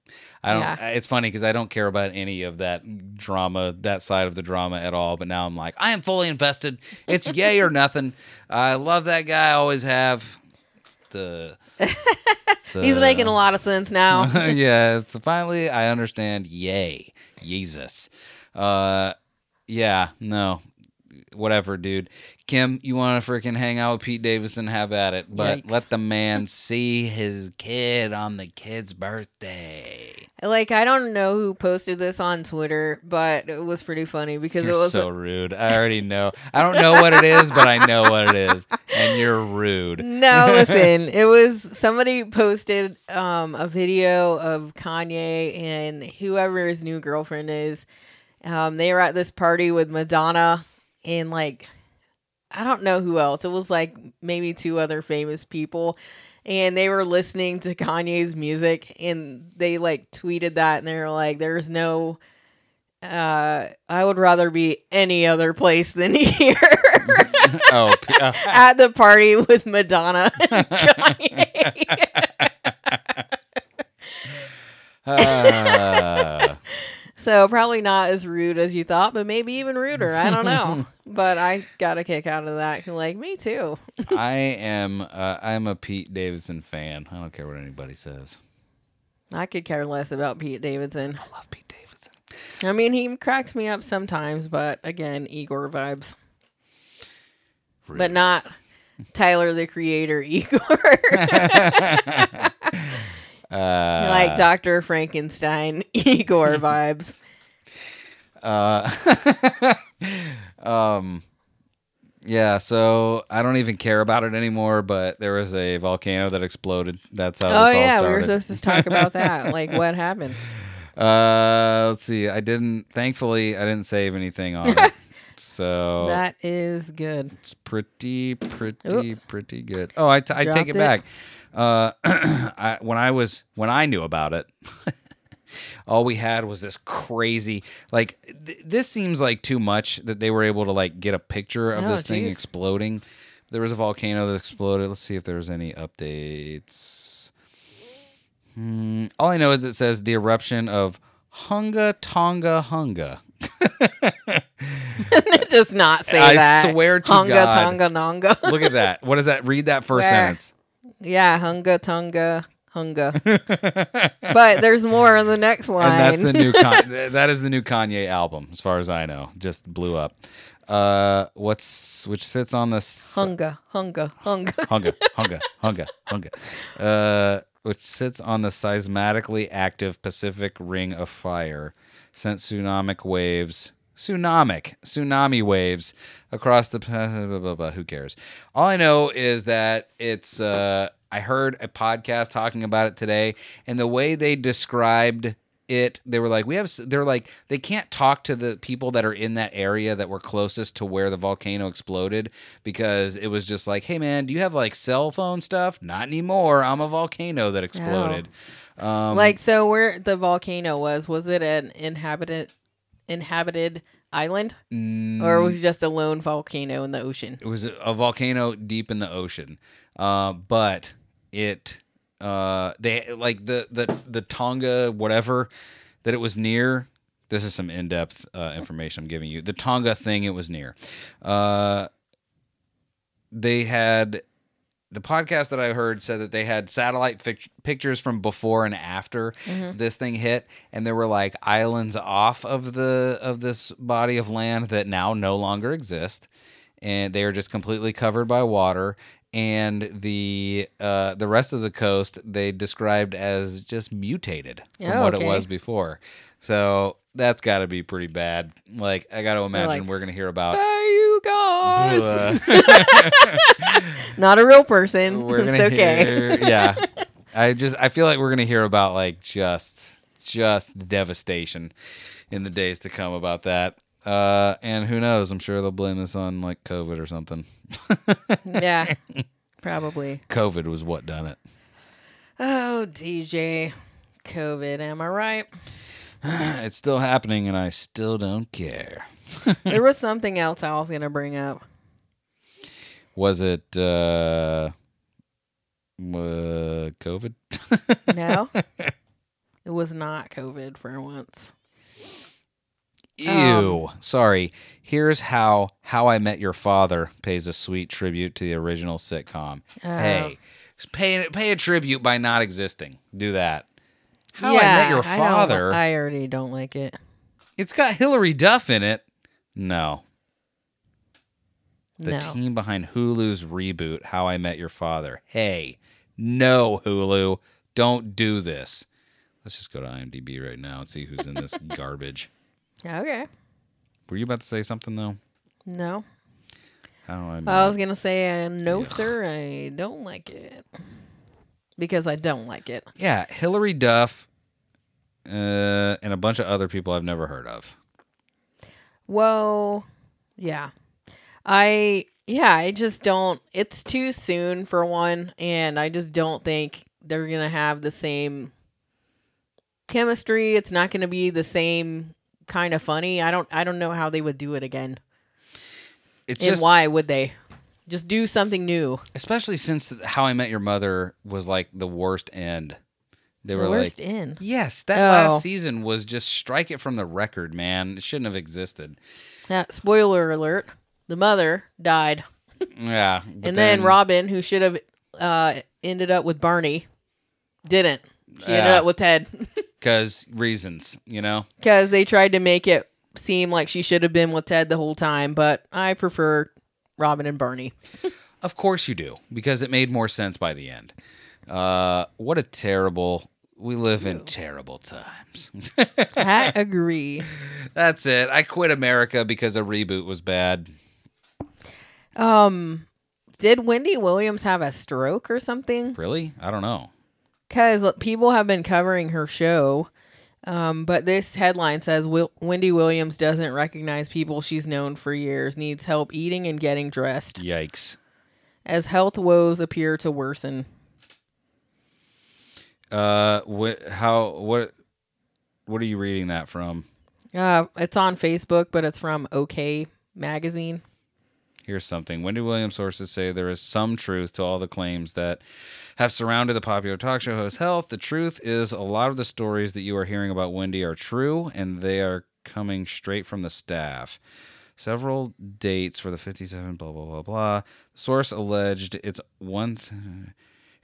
[0.43, 0.61] I don't.
[0.61, 0.87] Yeah.
[0.89, 4.41] It's funny because I don't care about any of that drama, that side of the
[4.41, 5.17] drama at all.
[5.17, 6.77] But now I'm like, I am fully invested.
[7.07, 8.13] It's yay or nothing.
[8.49, 9.49] I love that guy.
[9.49, 10.37] I always have.
[10.77, 11.57] It's the,
[12.73, 14.23] He's the- making a lot of sense now.
[14.47, 15.01] yeah.
[15.01, 16.47] So finally, I understand.
[16.47, 17.13] Yay,
[17.43, 18.09] Jesus.
[18.55, 19.13] Uh,
[19.67, 20.09] yeah.
[20.19, 20.61] No.
[21.35, 22.09] Whatever, dude.
[22.47, 24.67] Kim, you want to freaking hang out with Pete Davidson?
[24.67, 25.27] Have at it.
[25.29, 25.71] But Yikes.
[25.71, 30.18] let the man see his kid on the kid's birthday.
[30.43, 34.63] Like I don't know who posted this on Twitter, but it was pretty funny because
[34.63, 35.53] You're it was so rude.
[35.53, 36.31] I already know.
[36.53, 40.03] I don't know what it is, but I know what it is, and you're rude.
[40.03, 41.09] No, listen.
[41.09, 47.85] it was somebody posted um, a video of Kanye and whoever his new girlfriend is.
[48.43, 50.63] Um, they were at this party with Madonna
[51.03, 51.67] and like
[52.51, 53.45] I don't know who else.
[53.45, 55.97] It was like maybe two other famous people.
[56.45, 61.09] And they were listening to Kanye's music and they like tweeted that and they were
[61.11, 62.19] like, There's no
[63.03, 66.55] uh I would rather be any other place than here.
[67.71, 71.87] Oh, uh, at the party with Madonna and Kanye.
[75.05, 76.55] uh,
[77.19, 80.15] so probably not as rude as you thought, but maybe even ruder.
[80.15, 80.87] I don't know.
[81.05, 82.87] but I got a kick out of that.
[82.87, 83.77] Like me too.
[84.15, 85.01] I am.
[85.01, 87.07] Uh, I'm a Pete Davidson fan.
[87.11, 88.37] I don't care what anybody says.
[89.33, 91.19] I could care less about Pete Davidson.
[91.21, 92.13] I love Pete Davidson.
[92.63, 96.15] I mean, he cracks me up sometimes, but again, Igor vibes.
[97.87, 98.45] But not
[99.13, 100.59] Tyler the Creator Igor.
[103.51, 104.81] Uh, like Dr.
[104.81, 107.15] Frankenstein Igor vibes.
[108.43, 108.89] Uh,
[110.67, 111.23] um,
[112.25, 112.57] yeah.
[112.59, 114.81] So I don't even care about it anymore.
[114.81, 116.99] But there was a volcano that exploded.
[117.11, 117.67] That's how.
[117.67, 119.51] Oh yeah, we were supposed to talk about that.
[119.53, 120.35] Like what happened?
[120.95, 122.27] Uh, let's see.
[122.29, 122.85] I didn't.
[122.93, 124.93] Thankfully, I didn't save anything on it.
[125.39, 127.31] So That is good.
[127.33, 129.93] it's pretty, pretty, pretty good.
[129.95, 130.79] Oh, I, t- I take it it.
[130.79, 131.03] back.
[131.53, 134.45] Uh, I, when I was when I knew about it,
[135.87, 137.63] all we had was this crazy.
[137.91, 141.19] Like th- this seems like too much that they were able to like get a
[141.19, 143.01] picture of Oh, this thing exploding.
[143.51, 144.89] There was a volcano that exploded.
[144.89, 147.31] Let's see if there's any updates.
[148.53, 150.99] Hmm, all I know is it says the eruption of
[151.45, 153.19] Hunga Tonga Hunga.
[155.11, 156.71] it does not say I that.
[156.71, 157.63] swear to Hunga God.
[157.63, 158.51] Tonga Nonga.
[158.51, 159.03] Look at that.
[159.03, 159.45] What does that?
[159.45, 160.11] Read that first Where?
[160.11, 160.53] sentence.
[160.99, 164.11] yeah, Hunga Tonga Hunga.
[164.33, 165.91] but there's more in the next line.
[165.91, 169.05] And that's the new Con- that is the new Kanye album, as far as I
[169.05, 169.29] know.
[169.37, 170.15] Just blew up.
[170.67, 174.53] Uh, what's which sits on the Hunga Hunga Hunga.
[174.67, 176.29] hunga hunga hunga hunga,
[176.79, 181.73] uh, which sits on the seismatically active Pacific Ring of Fire,
[182.13, 183.71] sent tsunamic waves.
[183.99, 185.93] Tsunamic, tsunami waves
[186.31, 186.79] across the.
[186.79, 188.15] Blah, blah, blah, who cares?
[188.55, 190.39] All I know is that it's.
[190.39, 193.35] Uh, I heard a podcast talking about it today,
[193.67, 195.35] and the way they described
[195.67, 199.03] it, they were like, "We have." They're like, they can't talk to the people that
[199.03, 202.29] are in that area that were closest to where the volcano exploded
[202.63, 206.07] because it was just like, "Hey, man, do you have like cell phone stuff?" Not
[206.07, 206.63] anymore.
[206.63, 208.29] I'm a volcano that exploded.
[208.77, 212.53] Um, like so where the volcano was, was it an inhabited
[213.09, 213.81] inhabited
[214.13, 214.55] island?
[214.71, 217.37] Or was it just a lone volcano in the ocean?
[217.41, 219.57] it was a, volcano deep in the ocean
[219.97, 220.93] uh, but
[221.31, 221.81] it
[222.21, 225.49] uh, they like the the the tonga whatever
[226.03, 226.87] that it was near
[227.29, 230.75] this is some in-depth uh, information i'm giving you the tonga thing it was near
[231.21, 231.87] uh,
[233.31, 234.21] they had
[234.91, 238.73] the podcast that I heard said that they had satellite fic- pictures from before and
[238.73, 244.17] after this thing hit, and there were like islands off of the of this body
[244.17, 246.27] of land that now no longer exist,
[246.81, 248.97] and they are just completely covered by water.
[249.31, 255.03] And the uh, the rest of the coast they described as just mutated from Oh,
[255.03, 255.23] what okay.
[255.23, 255.99] it was before.
[256.39, 258.51] So that's got to be pretty bad.
[258.73, 260.55] Like I got to imagine like, we're gonna hear about.
[260.55, 260.61] Hey,
[264.17, 265.25] Not a real person.
[265.25, 266.05] we're gonna it's okay.
[266.05, 266.75] hear yeah
[267.35, 271.71] i just i feel like we're gonna hear about like just just devastation
[272.31, 275.97] in the days to come about that uh and who knows i'm sure they'll blame
[275.97, 277.45] this on like covid or something
[278.45, 278.93] yeah.
[279.61, 280.21] Probably.
[280.29, 281.37] covid was what done it
[282.41, 283.73] Oh, DJ.
[284.23, 285.45] COVID, am I right?
[286.63, 289.05] it's still happening and i still don't care
[289.63, 291.63] there was something else I was going to bring up.
[293.15, 294.71] was it uh,
[295.99, 297.33] uh COVID?
[298.15, 301.53] No, it was not COVID for once.
[303.17, 303.87] Ew.
[303.89, 304.51] Um, Sorry.
[304.81, 309.61] Here's how How I Met Your Father pays a sweet tribute to the original sitcom.
[309.83, 309.97] Oh.
[309.97, 310.37] Hey,
[310.91, 312.97] pay pay a tribute by not existing.
[313.15, 313.67] Do that.
[314.39, 315.73] How I Met Your Father.
[315.73, 316.95] I, already don't like it.
[317.57, 319.03] it's got Hilary Duff in it.
[319.53, 320.03] No.
[321.97, 322.19] The no.
[322.19, 325.21] team behind Hulu's reboot, How I Met Your Father.
[325.25, 325.77] Hey,
[326.17, 327.39] no, Hulu,
[327.75, 328.85] don't do this.
[329.43, 332.31] Let's just go to IMDb right now and see who's in this garbage.
[332.85, 333.27] Okay.
[334.09, 335.15] Were you about to say something though?
[335.65, 336.05] No.
[337.07, 339.25] How I Met I was gonna say uh, no, sir.
[339.25, 340.65] I don't like it
[341.77, 342.87] because I don't like it.
[342.95, 344.28] Yeah, Hilary Duff,
[345.25, 347.77] uh, and a bunch of other people I've never heard of.
[349.07, 349.85] Well,
[350.37, 350.69] yeah.
[351.45, 356.85] I yeah, I just don't it's too soon for one and I just don't think
[357.01, 358.51] they're going to have the same
[359.87, 360.55] chemistry.
[360.55, 362.13] It's not going to be the same
[362.45, 363.21] kind of funny.
[363.21, 364.99] I don't I don't know how they would do it again.
[366.27, 367.33] It's and just, why would they?
[367.87, 368.99] Just do something new.
[369.15, 372.77] especially since How I Met Your Mother was like the worst end.
[373.45, 374.37] They The were worst like, end.
[374.41, 375.01] yes, that Oh.
[375.33, 377.97] last season was just strike it from the record, man.
[377.97, 378.97] It shouldn't have existed.
[379.49, 380.67] Now, spoiler alert,
[381.07, 382.23] the mother died.
[382.77, 384.79] Yeah, and then, Robin, who should have
[385.17, 386.87] uh, ended up with Barney,
[387.67, 388.01] didn't.
[388.45, 389.27] She ended up with Ted.
[389.79, 391.45] because reasons, you know.
[391.57, 394.77] because they tried to make it seem like she should have been with Ted the
[394.77, 396.49] whole time, but I prefer
[396.97, 397.73] Robin and Barney.
[398.41, 400.93] Of course you do, because it made more sense by the end.
[401.49, 403.29] Uh, what a terrible.
[403.57, 405.51] We live in terrible times.
[406.15, 407.21] I agree.
[407.73, 408.29] That's it.
[408.29, 410.69] I quit America because a reboot was bad.
[412.15, 412.87] Um,
[413.37, 415.93] did Wendy Williams have a stroke or something?
[415.93, 416.33] Really?
[416.39, 416.89] I don't know.
[417.47, 419.89] Because people have been covering her show.
[420.45, 425.57] Um, but this headline says Wil- Wendy Williams doesn't recognize people she's known for years,
[425.57, 427.97] needs help eating and getting dressed Yikes.
[428.65, 430.65] as health woes appear to worsen.
[432.91, 433.87] Uh, what?
[433.87, 434.29] How?
[434.29, 434.71] What?
[435.65, 436.85] What are you reading that from?
[437.33, 440.81] Uh, it's on Facebook, but it's from OK Magazine.
[441.65, 442.23] Here's something.
[442.23, 445.41] Wendy Williams sources say there is some truth to all the claims that
[445.97, 447.89] have surrounded the popular talk show host health.
[447.89, 450.95] The truth is, a lot of the stories that you are hearing about Wendy are
[450.95, 454.19] true, and they are coming straight from the staff.
[454.75, 457.59] Several dates for the 57, blah, blah, blah, blah.
[457.59, 459.75] The source alleged it's one.
[459.75, 460.31] Th-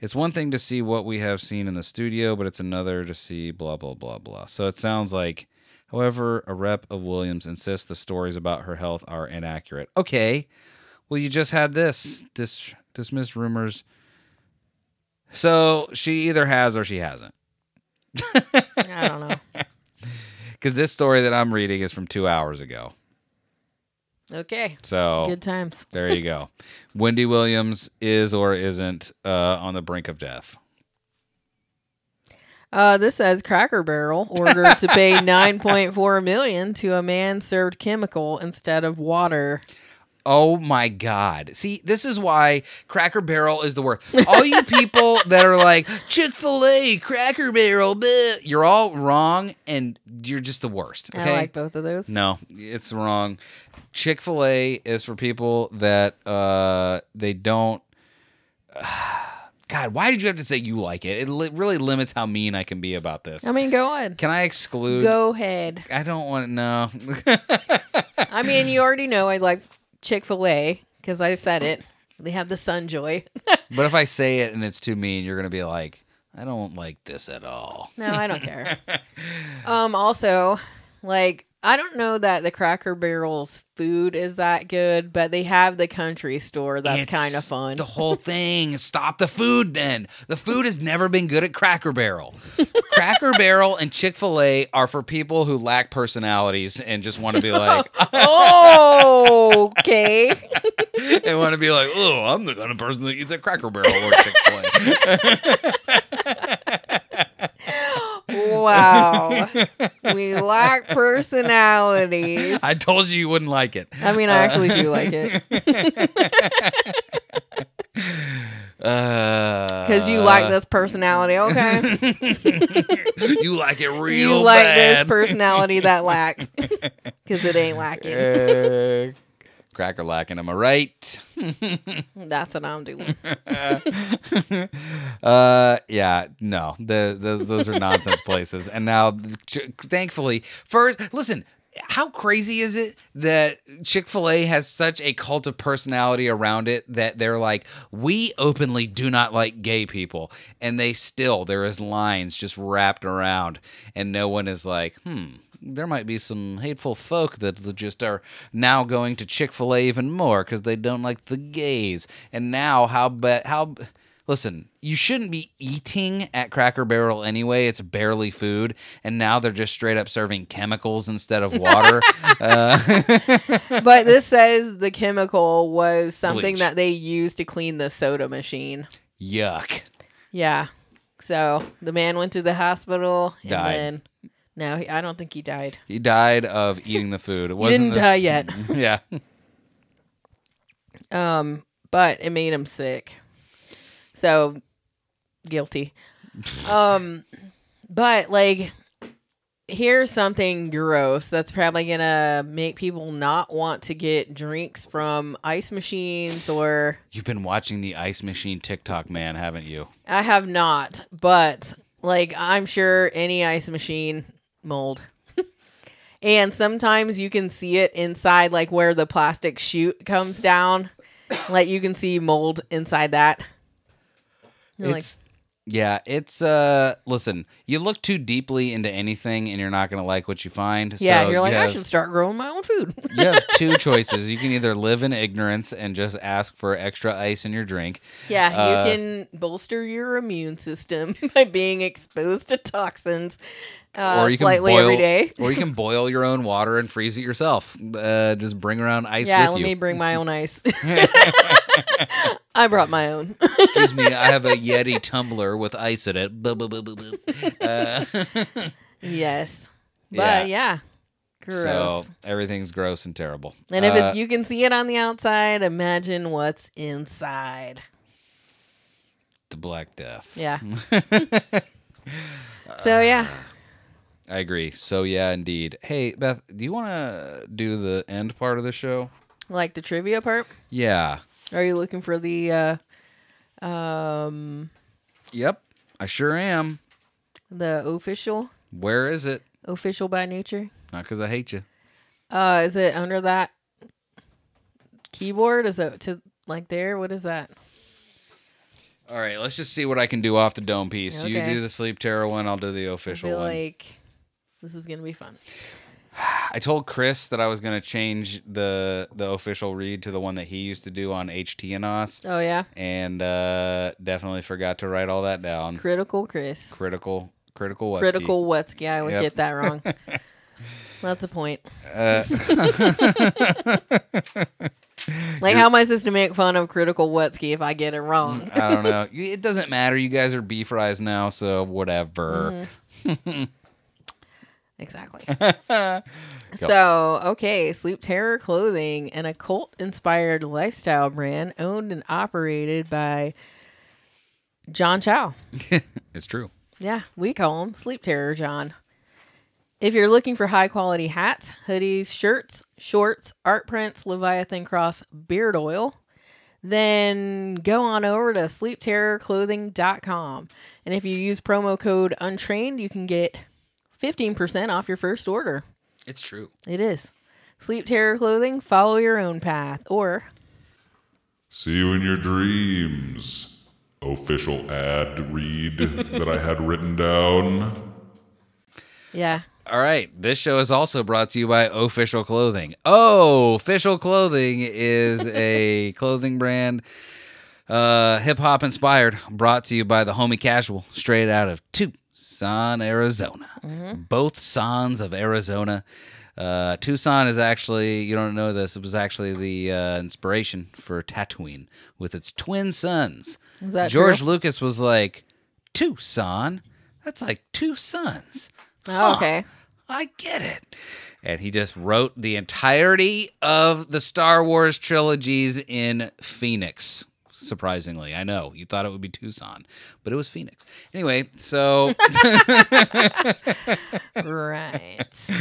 [0.00, 3.04] it's one thing to see what we have seen in the studio, but it's another
[3.04, 4.46] to see blah, blah, blah, blah.
[4.46, 5.48] So it sounds like,
[5.90, 9.88] however, a rep of Williams insists the stories about her health are inaccurate.
[9.96, 10.46] Okay.
[11.08, 13.84] Well, you just had this dis- dismissed rumors.
[15.32, 17.34] So she either has or she hasn't.
[18.34, 19.36] I don't know.
[20.52, 22.94] Because this story that I'm reading is from two hours ago.
[24.32, 24.76] Okay.
[24.82, 25.86] So Good times.
[25.90, 26.48] there you go.
[26.94, 30.56] Wendy Williams is or isn't uh, on the brink of death.
[32.72, 38.38] Uh, this says Cracker Barrel ordered to pay 9.4 million to a man served chemical
[38.38, 39.62] instead of water.
[40.26, 41.50] Oh my God.
[41.54, 44.04] See, this is why Cracker Barrel is the worst.
[44.26, 49.54] All you people that are like, Chick fil A, Cracker Barrel, bleh, you're all wrong
[49.68, 51.14] and you're just the worst.
[51.14, 51.32] Okay.
[51.32, 52.08] I like both of those.
[52.08, 53.38] No, it's wrong.
[53.96, 57.82] Chick Fil A is for people that uh they don't.
[59.68, 61.18] God, why did you have to say you like it?
[61.18, 63.44] It li- really limits how mean I can be about this.
[63.44, 64.14] I mean, go on.
[64.14, 65.02] Can I exclude?
[65.02, 65.82] Go ahead.
[65.90, 66.90] I don't want to know.
[68.30, 69.62] I mean, you already know I like
[70.02, 71.82] Chick fil A because I said it.
[72.20, 73.24] They have the Sunjoy.
[73.46, 76.04] but if I say it and it's too mean, you're gonna be like,
[76.36, 77.90] I don't like this at all.
[77.96, 78.76] no, I don't care.
[79.66, 80.58] um, also,
[81.02, 85.76] like, I don't know that the Cracker Barrel's food is that good, but they have
[85.76, 87.76] the country store that's kind of fun.
[87.76, 88.78] The whole thing.
[88.78, 90.06] Stop the food then.
[90.28, 92.36] The food has never been good at Cracker Barrel.
[92.92, 97.34] Cracker Barrel and Chick fil A are for people who lack personalities and just want
[97.34, 100.30] to be like, oh, okay.
[101.24, 103.70] and want to be like, oh, I'm the kind of person that eats at Cracker
[103.70, 106.00] Barrel or Chick fil A.
[108.66, 109.48] Wow.
[110.14, 112.58] we lack personalities.
[112.62, 113.88] I told you you wouldn't like it.
[114.02, 116.08] I mean, I actually do like it Because
[118.78, 121.38] because you like this personality.
[121.38, 121.80] Okay.
[123.42, 128.14] you like it real you like this personality that lacks because it ain't lacking.
[128.14, 129.12] Uh,
[129.76, 130.38] cracker lacking.
[130.38, 131.20] Am I right?
[132.16, 133.14] That's what I'm doing.
[135.22, 138.68] Uh, yeah, no, the, the those are nonsense places.
[138.68, 139.16] And now,
[139.82, 141.44] thankfully, first, listen.
[141.88, 146.68] How crazy is it that Chick fil A has such a cult of personality around
[146.68, 150.32] it that they're like, we openly do not like gay people.
[150.58, 153.60] And they still, there is lines just wrapped around,
[153.94, 158.22] and no one is like, hmm, there might be some hateful folk that just are
[158.52, 162.06] now going to Chick fil A even more because they don't like the gays.
[162.32, 163.74] And now, how bad, how.
[164.28, 167.68] Listen, you shouldn't be eating at Cracker Barrel anyway.
[167.68, 172.00] It's barely food, and now they're just straight up serving chemicals instead of water.
[172.40, 172.78] uh,
[173.84, 176.58] but this says the chemical was something Bleach.
[176.58, 178.88] that they used to clean the soda machine.
[179.22, 179.82] yuck.
[180.32, 180.66] Yeah.
[181.20, 183.74] So the man went to the hospital and Died.
[183.76, 184.02] then
[184.56, 185.78] no, he, I don't think he died.
[185.86, 187.50] He died of eating the food.
[187.50, 188.48] It He wasn't didn't the- die yet.
[188.74, 188.98] yeah.
[191.12, 193.12] Um, but it made him sick.
[194.14, 194.60] So
[195.48, 195.92] guilty.
[196.70, 197.24] Um,
[197.88, 198.72] but like,
[199.68, 205.70] here's something gross that's probably gonna make people not want to get drinks from ice
[205.72, 209.88] machines or You've been watching the ice machine TikTok man, haven't you?
[210.08, 214.24] I have not, but like I'm sure any ice machine
[214.66, 215.02] mold.
[216.22, 220.90] and sometimes you can see it inside like where the plastic chute comes down.
[221.48, 223.42] like you can see mold inside that.
[225.66, 230.28] Yeah, it's uh listen, you look too deeply into anything and you're not gonna like
[230.28, 230.94] what you find.
[231.00, 232.94] yeah, so you're like, you I should start growing my own food.
[233.14, 234.30] you have two choices.
[234.30, 238.00] You can either live in ignorance and just ask for extra ice in your drink.
[238.28, 243.36] yeah, Uh, you can bolster your immune system by being exposed to toxins
[243.96, 245.32] uh, or you can slightly boil, every day.
[245.38, 247.76] or you can boil your own water and freeze it yourself.
[247.94, 249.64] Uh, just bring around ice yeah, with let you.
[249.64, 250.62] me bring my own ice.
[252.54, 253.36] I brought my own.
[253.58, 256.42] Excuse me, I have a Yeti tumbler with ice in it.
[256.42, 257.12] Boo, boo, boo, boo, boo.
[257.60, 258.04] Uh,
[259.02, 259.70] yes.
[260.10, 260.40] Yeah.
[260.40, 260.78] But yeah.
[261.44, 261.62] Gross.
[261.62, 263.54] so everything's gross and terrible.
[263.70, 267.82] and if Uh, it's, you can see it on the outside, imagine what's inside.
[269.50, 270.36] the Black Death.
[270.36, 270.58] Yeah.
[272.82, 273.28] so yeah.
[274.28, 274.72] I agree.
[274.72, 275.78] So yeah, indeed.
[275.82, 279.10] Hey Beth, do you want to do the end part of the show?
[279.48, 280.46] Like the trivia part.
[280.70, 281.20] Yeah.
[281.52, 282.52] Are you looking for the
[283.62, 284.70] uh um
[285.32, 285.62] Yep.
[285.98, 286.78] I sure am.
[287.50, 289.42] the official Where is it?
[289.64, 290.70] official by nature?
[290.92, 291.62] Not because I hate you.
[292.30, 293.50] Uh is it under that
[295.12, 295.66] keyboard?
[295.66, 296.98] Is it to like there?
[296.98, 297.50] What is that?
[299.08, 301.22] All right, let's just see what I can do off the dome piece.
[301.22, 301.54] You Okay.
[301.54, 303.46] do the sleep terror one, I'll do the I official feel one.
[303.52, 303.86] like
[304.60, 305.36] this is gonna be fun.
[306.18, 310.36] I told Chris that I was gonna change the the official read to the one
[310.36, 312.64] that he used to do on HTNOS, Oh yeah.
[312.76, 315.76] and uh, definitely forgot to write all that down.
[315.76, 316.72] Critical Chris.
[316.72, 317.98] Critical, critical, Wutsky.
[318.00, 318.88] Critical Wetsky.
[318.90, 319.22] I always Yep.
[319.22, 319.82] get that wrong.
[321.02, 321.60] That's a point.
[321.94, 322.24] Uh,
[325.40, 328.00] Like, how am I supposed to make fun of Critical Wetsky if I get it
[328.00, 328.50] wrong?
[328.54, 329.06] I don't know.
[329.12, 329.96] It doesn't matter.
[329.96, 332.66] You guys are beef fries now, so whatever.
[334.78, 335.24] Exactly.
[336.54, 343.32] so, okay, Sleep Terror Clothing, an occult inspired lifestyle brand owned and operated by
[344.70, 345.34] John Chow.
[346.14, 346.50] It's true.
[346.78, 348.72] Yeah, we call him Sleep Terror John.
[349.82, 355.56] If you're looking for high quality hats, hoodies, shirts, shorts, art prints, Leviathan Cross beard
[355.56, 355.94] oil,
[356.62, 360.48] then go on over to sleepterrorclothing.com.
[360.86, 363.36] And if you use promo code untrained, you can get
[364.06, 365.64] 15% off your first order.
[366.06, 366.50] It's true.
[366.68, 367.12] It is.
[367.58, 369.80] Sleep Terror Clothing, follow your own path.
[369.90, 370.24] Or,
[371.48, 373.56] See you in your dreams.
[374.02, 375.78] Official ad read
[376.12, 377.94] that I had written down.
[379.12, 379.40] yeah,
[379.70, 380.10] All right.
[380.14, 382.74] This show is also brought to you by Ohfishl Clothing.
[382.84, 386.82] Oh, Ohfishl Clothing is a clothing brand,
[387.68, 391.62] uh, hip hop inspired, brought to you by the Homie Casual, straight out of
[392.16, 393.46] Tucson, Arizona.
[394.08, 395.84] Both sons of Arizona.
[396.36, 401.02] Uh, Tucson is actually, you don't know this, it was actually the uh, inspiration for
[401.02, 401.66] Tatooine
[401.98, 403.36] with its twin sons.
[403.60, 404.28] Is that George true?
[404.28, 405.24] Lucas was like,
[405.74, 406.62] Tucson?
[407.04, 408.50] That's like two sons.
[408.88, 409.44] Oh, okay.
[409.86, 410.74] I get it.
[411.22, 417.04] And he just wrote the entirety of the Star Wars trilogies in Phoenix.
[417.36, 419.66] Surprisingly, I know you thought it would be Tucson,
[420.02, 420.64] but it was Phoenix.
[420.94, 421.92] Anyway, so
[424.24, 425.04] right.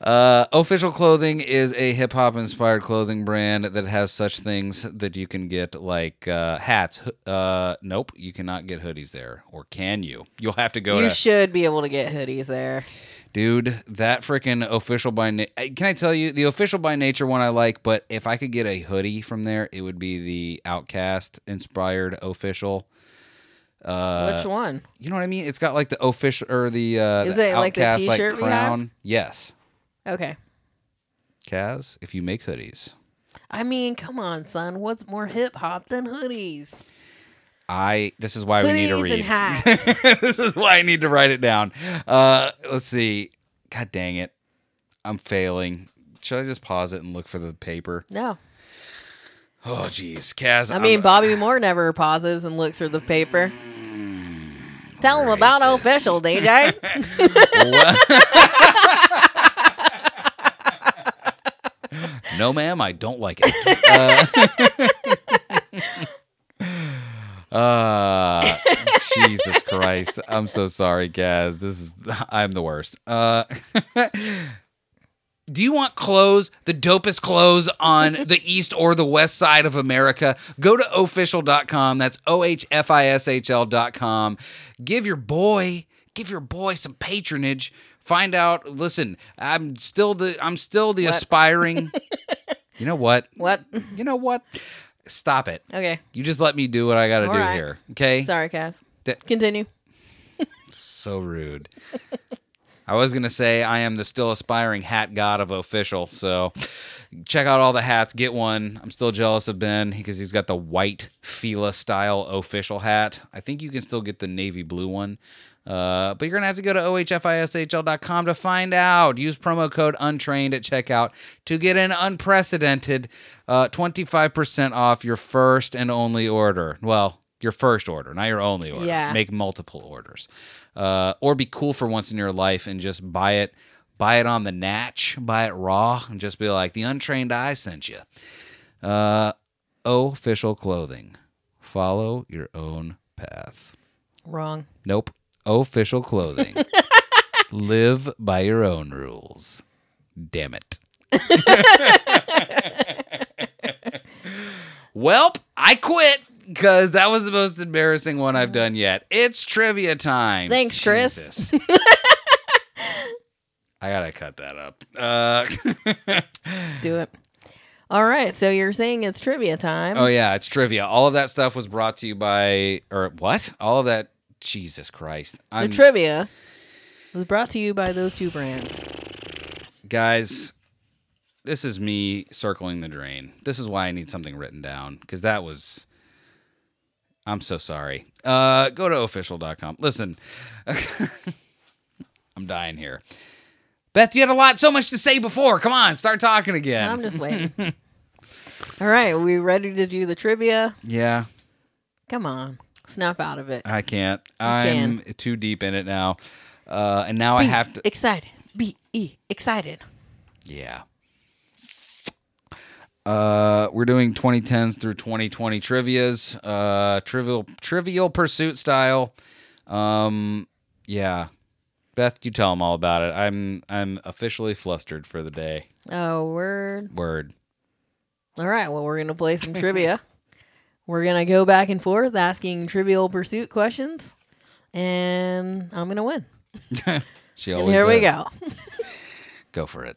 [0.00, 5.14] Uh, Ohfishl clothing is a hip hop inspired clothing brand that has such things that
[5.14, 7.02] you can get like uh, hats.
[7.26, 10.24] Uh, nope, you cannot get hoodies there, or can you?
[10.40, 12.82] You'll have to go you to should be able to get hoodies there.
[13.32, 13.82] Dude.
[13.86, 17.48] That freaking official by na- Can I tell you the official by nature one I
[17.48, 21.40] like, but if I could get a hoodie from there, it would be the Outcast
[21.46, 22.86] inspired official.
[23.84, 24.82] Uh, Which one?
[24.98, 25.46] You know what I mean?
[25.46, 28.36] It's got like the official or the uh, Is the it like the Outcast, t-shirt
[28.36, 28.50] we have?
[28.66, 28.90] crown.
[29.02, 29.52] Yes,
[30.06, 30.36] Okay.
[31.46, 31.98] Kaz.
[32.00, 32.94] If you make hoodies.
[33.50, 34.80] I mean, come on, son.
[34.80, 36.82] What's more hip hop than hoodies?
[37.70, 39.24] I this is why we need to read.
[39.64, 41.72] this is why I need to write it down.
[42.04, 43.30] Uh let's see.
[43.70, 44.34] God dang it.
[45.04, 45.88] I'm failing.
[46.20, 48.04] Should I just pause it and look for the paper?
[48.10, 48.38] No.
[49.64, 50.34] Oh jeez.
[50.34, 50.74] Kaz.
[50.74, 53.52] I mean, I'm- Bobby Moore never pauses and looks for the paper.
[55.00, 56.74] Tell him about official, DJ.
[62.38, 63.54] no ma'am, I don't like it.
[63.88, 64.26] Uh,
[67.52, 68.56] uh,
[69.14, 70.18] Jesus Christ.
[70.28, 71.58] I'm so sorry, Kaz.
[71.58, 71.94] This is
[72.30, 72.96] I'm the worst.
[73.06, 73.44] Uh
[75.52, 79.74] Do you want clothes, the dopest clothes on the east or the west side of
[79.74, 80.36] America?
[80.60, 81.98] Go to ohfishl.com.
[81.98, 84.38] That's O H F I S H L.com.
[84.84, 87.72] Give your boy, give your boy some patronage.
[88.04, 91.14] Find out, listen, I'm still the I'm still the What?
[91.14, 91.90] aspiring.
[92.78, 93.26] you know what?
[93.36, 93.64] what?
[93.96, 94.44] You know what?
[95.10, 95.62] Stop it.
[95.72, 96.00] Okay.
[96.12, 97.54] You just let me do what I got to do right.
[97.54, 97.78] here.
[97.92, 98.22] Okay?
[98.22, 98.80] Sorry, Kaz.
[99.04, 99.64] That- Continue.
[100.72, 101.68] So rude.
[102.86, 106.08] I was gonna say I am the still aspiring hat god of official.
[106.08, 106.52] So
[107.24, 108.12] check out all the hats.
[108.12, 108.80] Get one.
[108.82, 113.20] I'm still jealous of Ben because he's got the white Fila style official hat.
[113.32, 115.18] I think you can still get the navy blue one.
[115.66, 119.18] Uh, but you're gonna have to go to ohfishl.com to find out.
[119.18, 121.12] Use promo code untrained at checkout
[121.44, 123.08] to get an unprecedented
[123.46, 126.78] uh, 25% off your first and only order.
[126.80, 128.86] Well, your first order, not your only order.
[128.86, 129.12] Yeah.
[129.12, 130.28] Make multiple orders.
[130.74, 133.54] Uh, or be cool for once in your life and just buy it
[134.00, 137.52] buy it on the natch, buy it raw, and just be like, the untrained eye
[137.52, 137.98] sent you.
[138.82, 139.34] Uh,
[139.84, 141.16] Ohfishl clothing.
[141.60, 143.76] Follow your own path.
[144.24, 144.66] Wrong.
[144.86, 145.10] Nope.
[145.50, 146.54] Ohfishl clothing.
[147.50, 149.62] Live by your own rules.
[150.30, 150.78] Damn it.
[154.96, 159.06] Welp, I quit because that was the most embarrassing one I've done yet.
[159.10, 160.50] It's trivia time.
[160.50, 161.16] Thanks, Chris.
[161.16, 161.52] Jesus.
[163.82, 164.84] I gotta cut that up.
[164.96, 165.46] Uh,
[166.82, 167.10] Do it.
[167.88, 168.34] All right.
[168.34, 169.96] So you're saying it's trivia time.
[169.98, 170.84] oh yeah, it's trivia.
[170.86, 173.52] All of that stuff was brought to you by, or what?
[173.58, 174.12] All of that.
[174.40, 175.38] Jesus Christ.
[175.50, 176.28] the I'm, trivia
[177.14, 178.84] was brought to you by those two brands.
[179.88, 180.52] guys,
[181.44, 183.32] this is me circling the drain.
[183.44, 185.86] This is why I need something written down because that was.
[187.26, 188.06] I'm so sorry.
[188.24, 189.76] Uh, go to ohfishl.com.
[189.78, 190.18] Listen,
[192.36, 193.02] I'm dying here.
[193.92, 195.58] Beth, you had a lot, so much to say before.
[195.60, 196.88] Come on, start talking again.
[196.88, 197.52] I'm just waiting.
[198.80, 199.10] All right.
[199.10, 200.74] are we ready to do the trivia?
[200.82, 201.24] yeah,
[202.08, 202.58] Come on.
[202.90, 203.62] Snap out of it.
[203.64, 204.20] I can't.
[204.38, 206.16] I'm too deep in it now,
[206.66, 207.86] uh, and now I have to.
[207.86, 208.28] Excited.
[208.56, 209.80] Be e excited.
[210.44, 210.82] Yeah.
[213.06, 219.14] Uh, we're doing 2010s through 2020 trivia's, uh, trivial trivial pursuit style.
[219.66, 220.46] Um,
[220.86, 221.28] yeah.
[221.94, 223.12] Beth, you tell them all about it.
[223.14, 225.66] I'm I'm officially flustered for the day.
[225.90, 226.94] Oh, word.
[226.96, 227.34] Word.
[228.38, 228.68] All right.
[228.68, 230.00] Well, we're going to play some trivia.
[230.90, 234.12] We're going to go back and forth asking trivial pursuit questions.
[234.74, 236.24] And I'm going to win.
[237.36, 238.26] She And always here we go.
[239.52, 239.96] Go for it.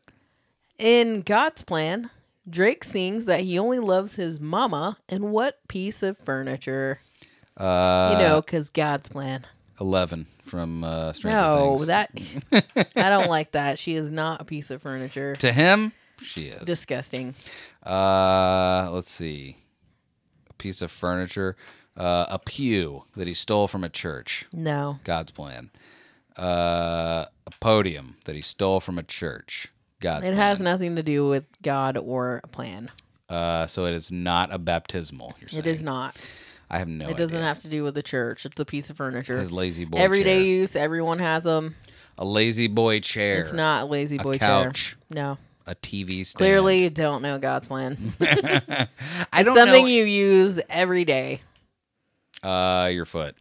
[0.78, 2.10] In God's plan,
[2.48, 7.00] Drake sings that he only loves his mama and what piece of furniture?
[7.58, 9.46] Uh, you know, because God's plan.
[9.82, 11.88] 11 from uh, Stranger No, Things.
[11.88, 12.12] that
[12.96, 13.78] I don't like that.
[13.80, 15.36] She is not a piece of furniture.
[15.38, 15.91] to him,
[16.22, 16.64] she is.
[16.64, 17.34] Disgusting.
[17.86, 19.58] Uh, let's see.
[20.64, 21.57] A piece of furniture,
[21.97, 24.45] uh, a pew that he stole from a church.
[24.53, 24.97] No.
[25.03, 25.72] God's plan.
[26.39, 29.68] Uh, a podium that he stole from a church.
[29.99, 30.38] God's It plan.
[30.38, 32.91] has nothing to do with God or a plan.
[33.28, 35.34] Uh, so it is not a baptismal.
[35.51, 36.16] It is not.
[36.70, 37.09] I have no.
[37.09, 37.45] it doesn't idea.
[37.47, 38.45] have to do with the church.
[38.45, 39.38] It's a piece of furniture.
[39.38, 40.43] His lazy boy Everyday chair.
[40.45, 40.76] use.
[40.78, 41.76] Everyone has them.
[42.18, 43.41] A lazy boy chair.
[43.41, 44.91] It's not a lazy A boy couch.
[45.11, 45.24] chair.
[45.24, 45.38] No.
[45.66, 46.38] A TV stand.
[46.39, 48.14] Clearly, you don't know God's plan.
[48.22, 48.88] I
[49.34, 49.89] It's don't something know.
[49.89, 51.41] you use every day.
[52.43, 53.36] uh, your foot.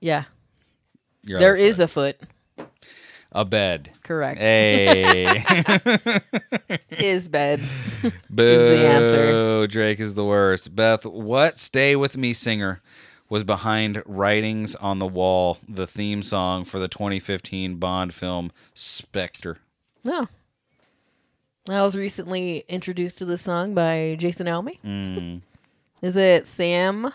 [0.00, 0.24] Yeah.
[1.22, 1.82] Your There is foot.
[1.84, 2.68] a foot.
[3.32, 3.90] A bed.
[4.04, 4.38] Correct.
[4.38, 5.42] Hey.
[6.90, 7.60] Is bed.
[8.30, 8.42] Boo.
[8.44, 9.66] Is the answer.
[9.66, 10.76] Drake is the worst.
[10.76, 12.80] Beth, what Stay With Me singer
[13.28, 19.58] was behind Writing's on the Wall, the theme song for the 2015 Bond film Spectre?
[20.04, 20.28] No.
[21.68, 24.78] I was recently introduced to the song by Jason Alme.
[24.84, 25.40] Mm,
[26.02, 27.10] Is it Sam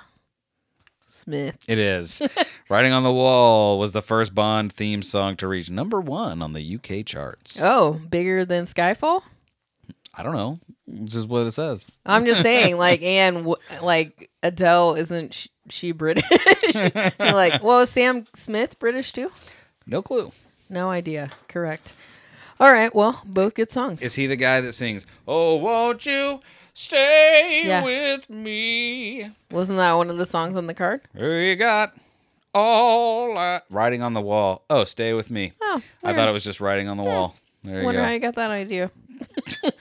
[1.08, 1.58] Smith?
[1.68, 2.20] it is.
[2.70, 6.54] Writing on the Wall was the first Bond theme song to reach number one on
[6.54, 7.60] the UK charts.
[7.62, 9.22] Oh, bigger than Skyfall?
[10.16, 10.60] I don't know.
[10.88, 11.86] This is what it says.
[12.06, 16.26] I'm just saying, like, and w- like Adele isn't sh- she British?
[17.20, 19.32] Like, well, is Sam Smith British too?
[19.86, 20.32] No clue.
[20.70, 21.32] No idea.
[21.47, 21.93] Correct.
[22.60, 22.93] All right.
[22.93, 24.01] Well, both good songs.
[24.01, 26.41] Is he the guy that sings, Oh, won't you
[26.74, 27.84] stay Yeah.
[27.84, 29.30] with me?
[29.51, 31.01] Wasn't that one of the songs on the card?
[31.18, 31.93] You got
[32.53, 33.62] all I...
[33.70, 34.64] Writing on the wall.
[34.70, 35.53] Oh, stay with me.
[35.62, 37.36] Oh, I thought it was just writing on the wall.
[37.64, 38.05] There you wonder go.
[38.05, 38.91] how you got that idea.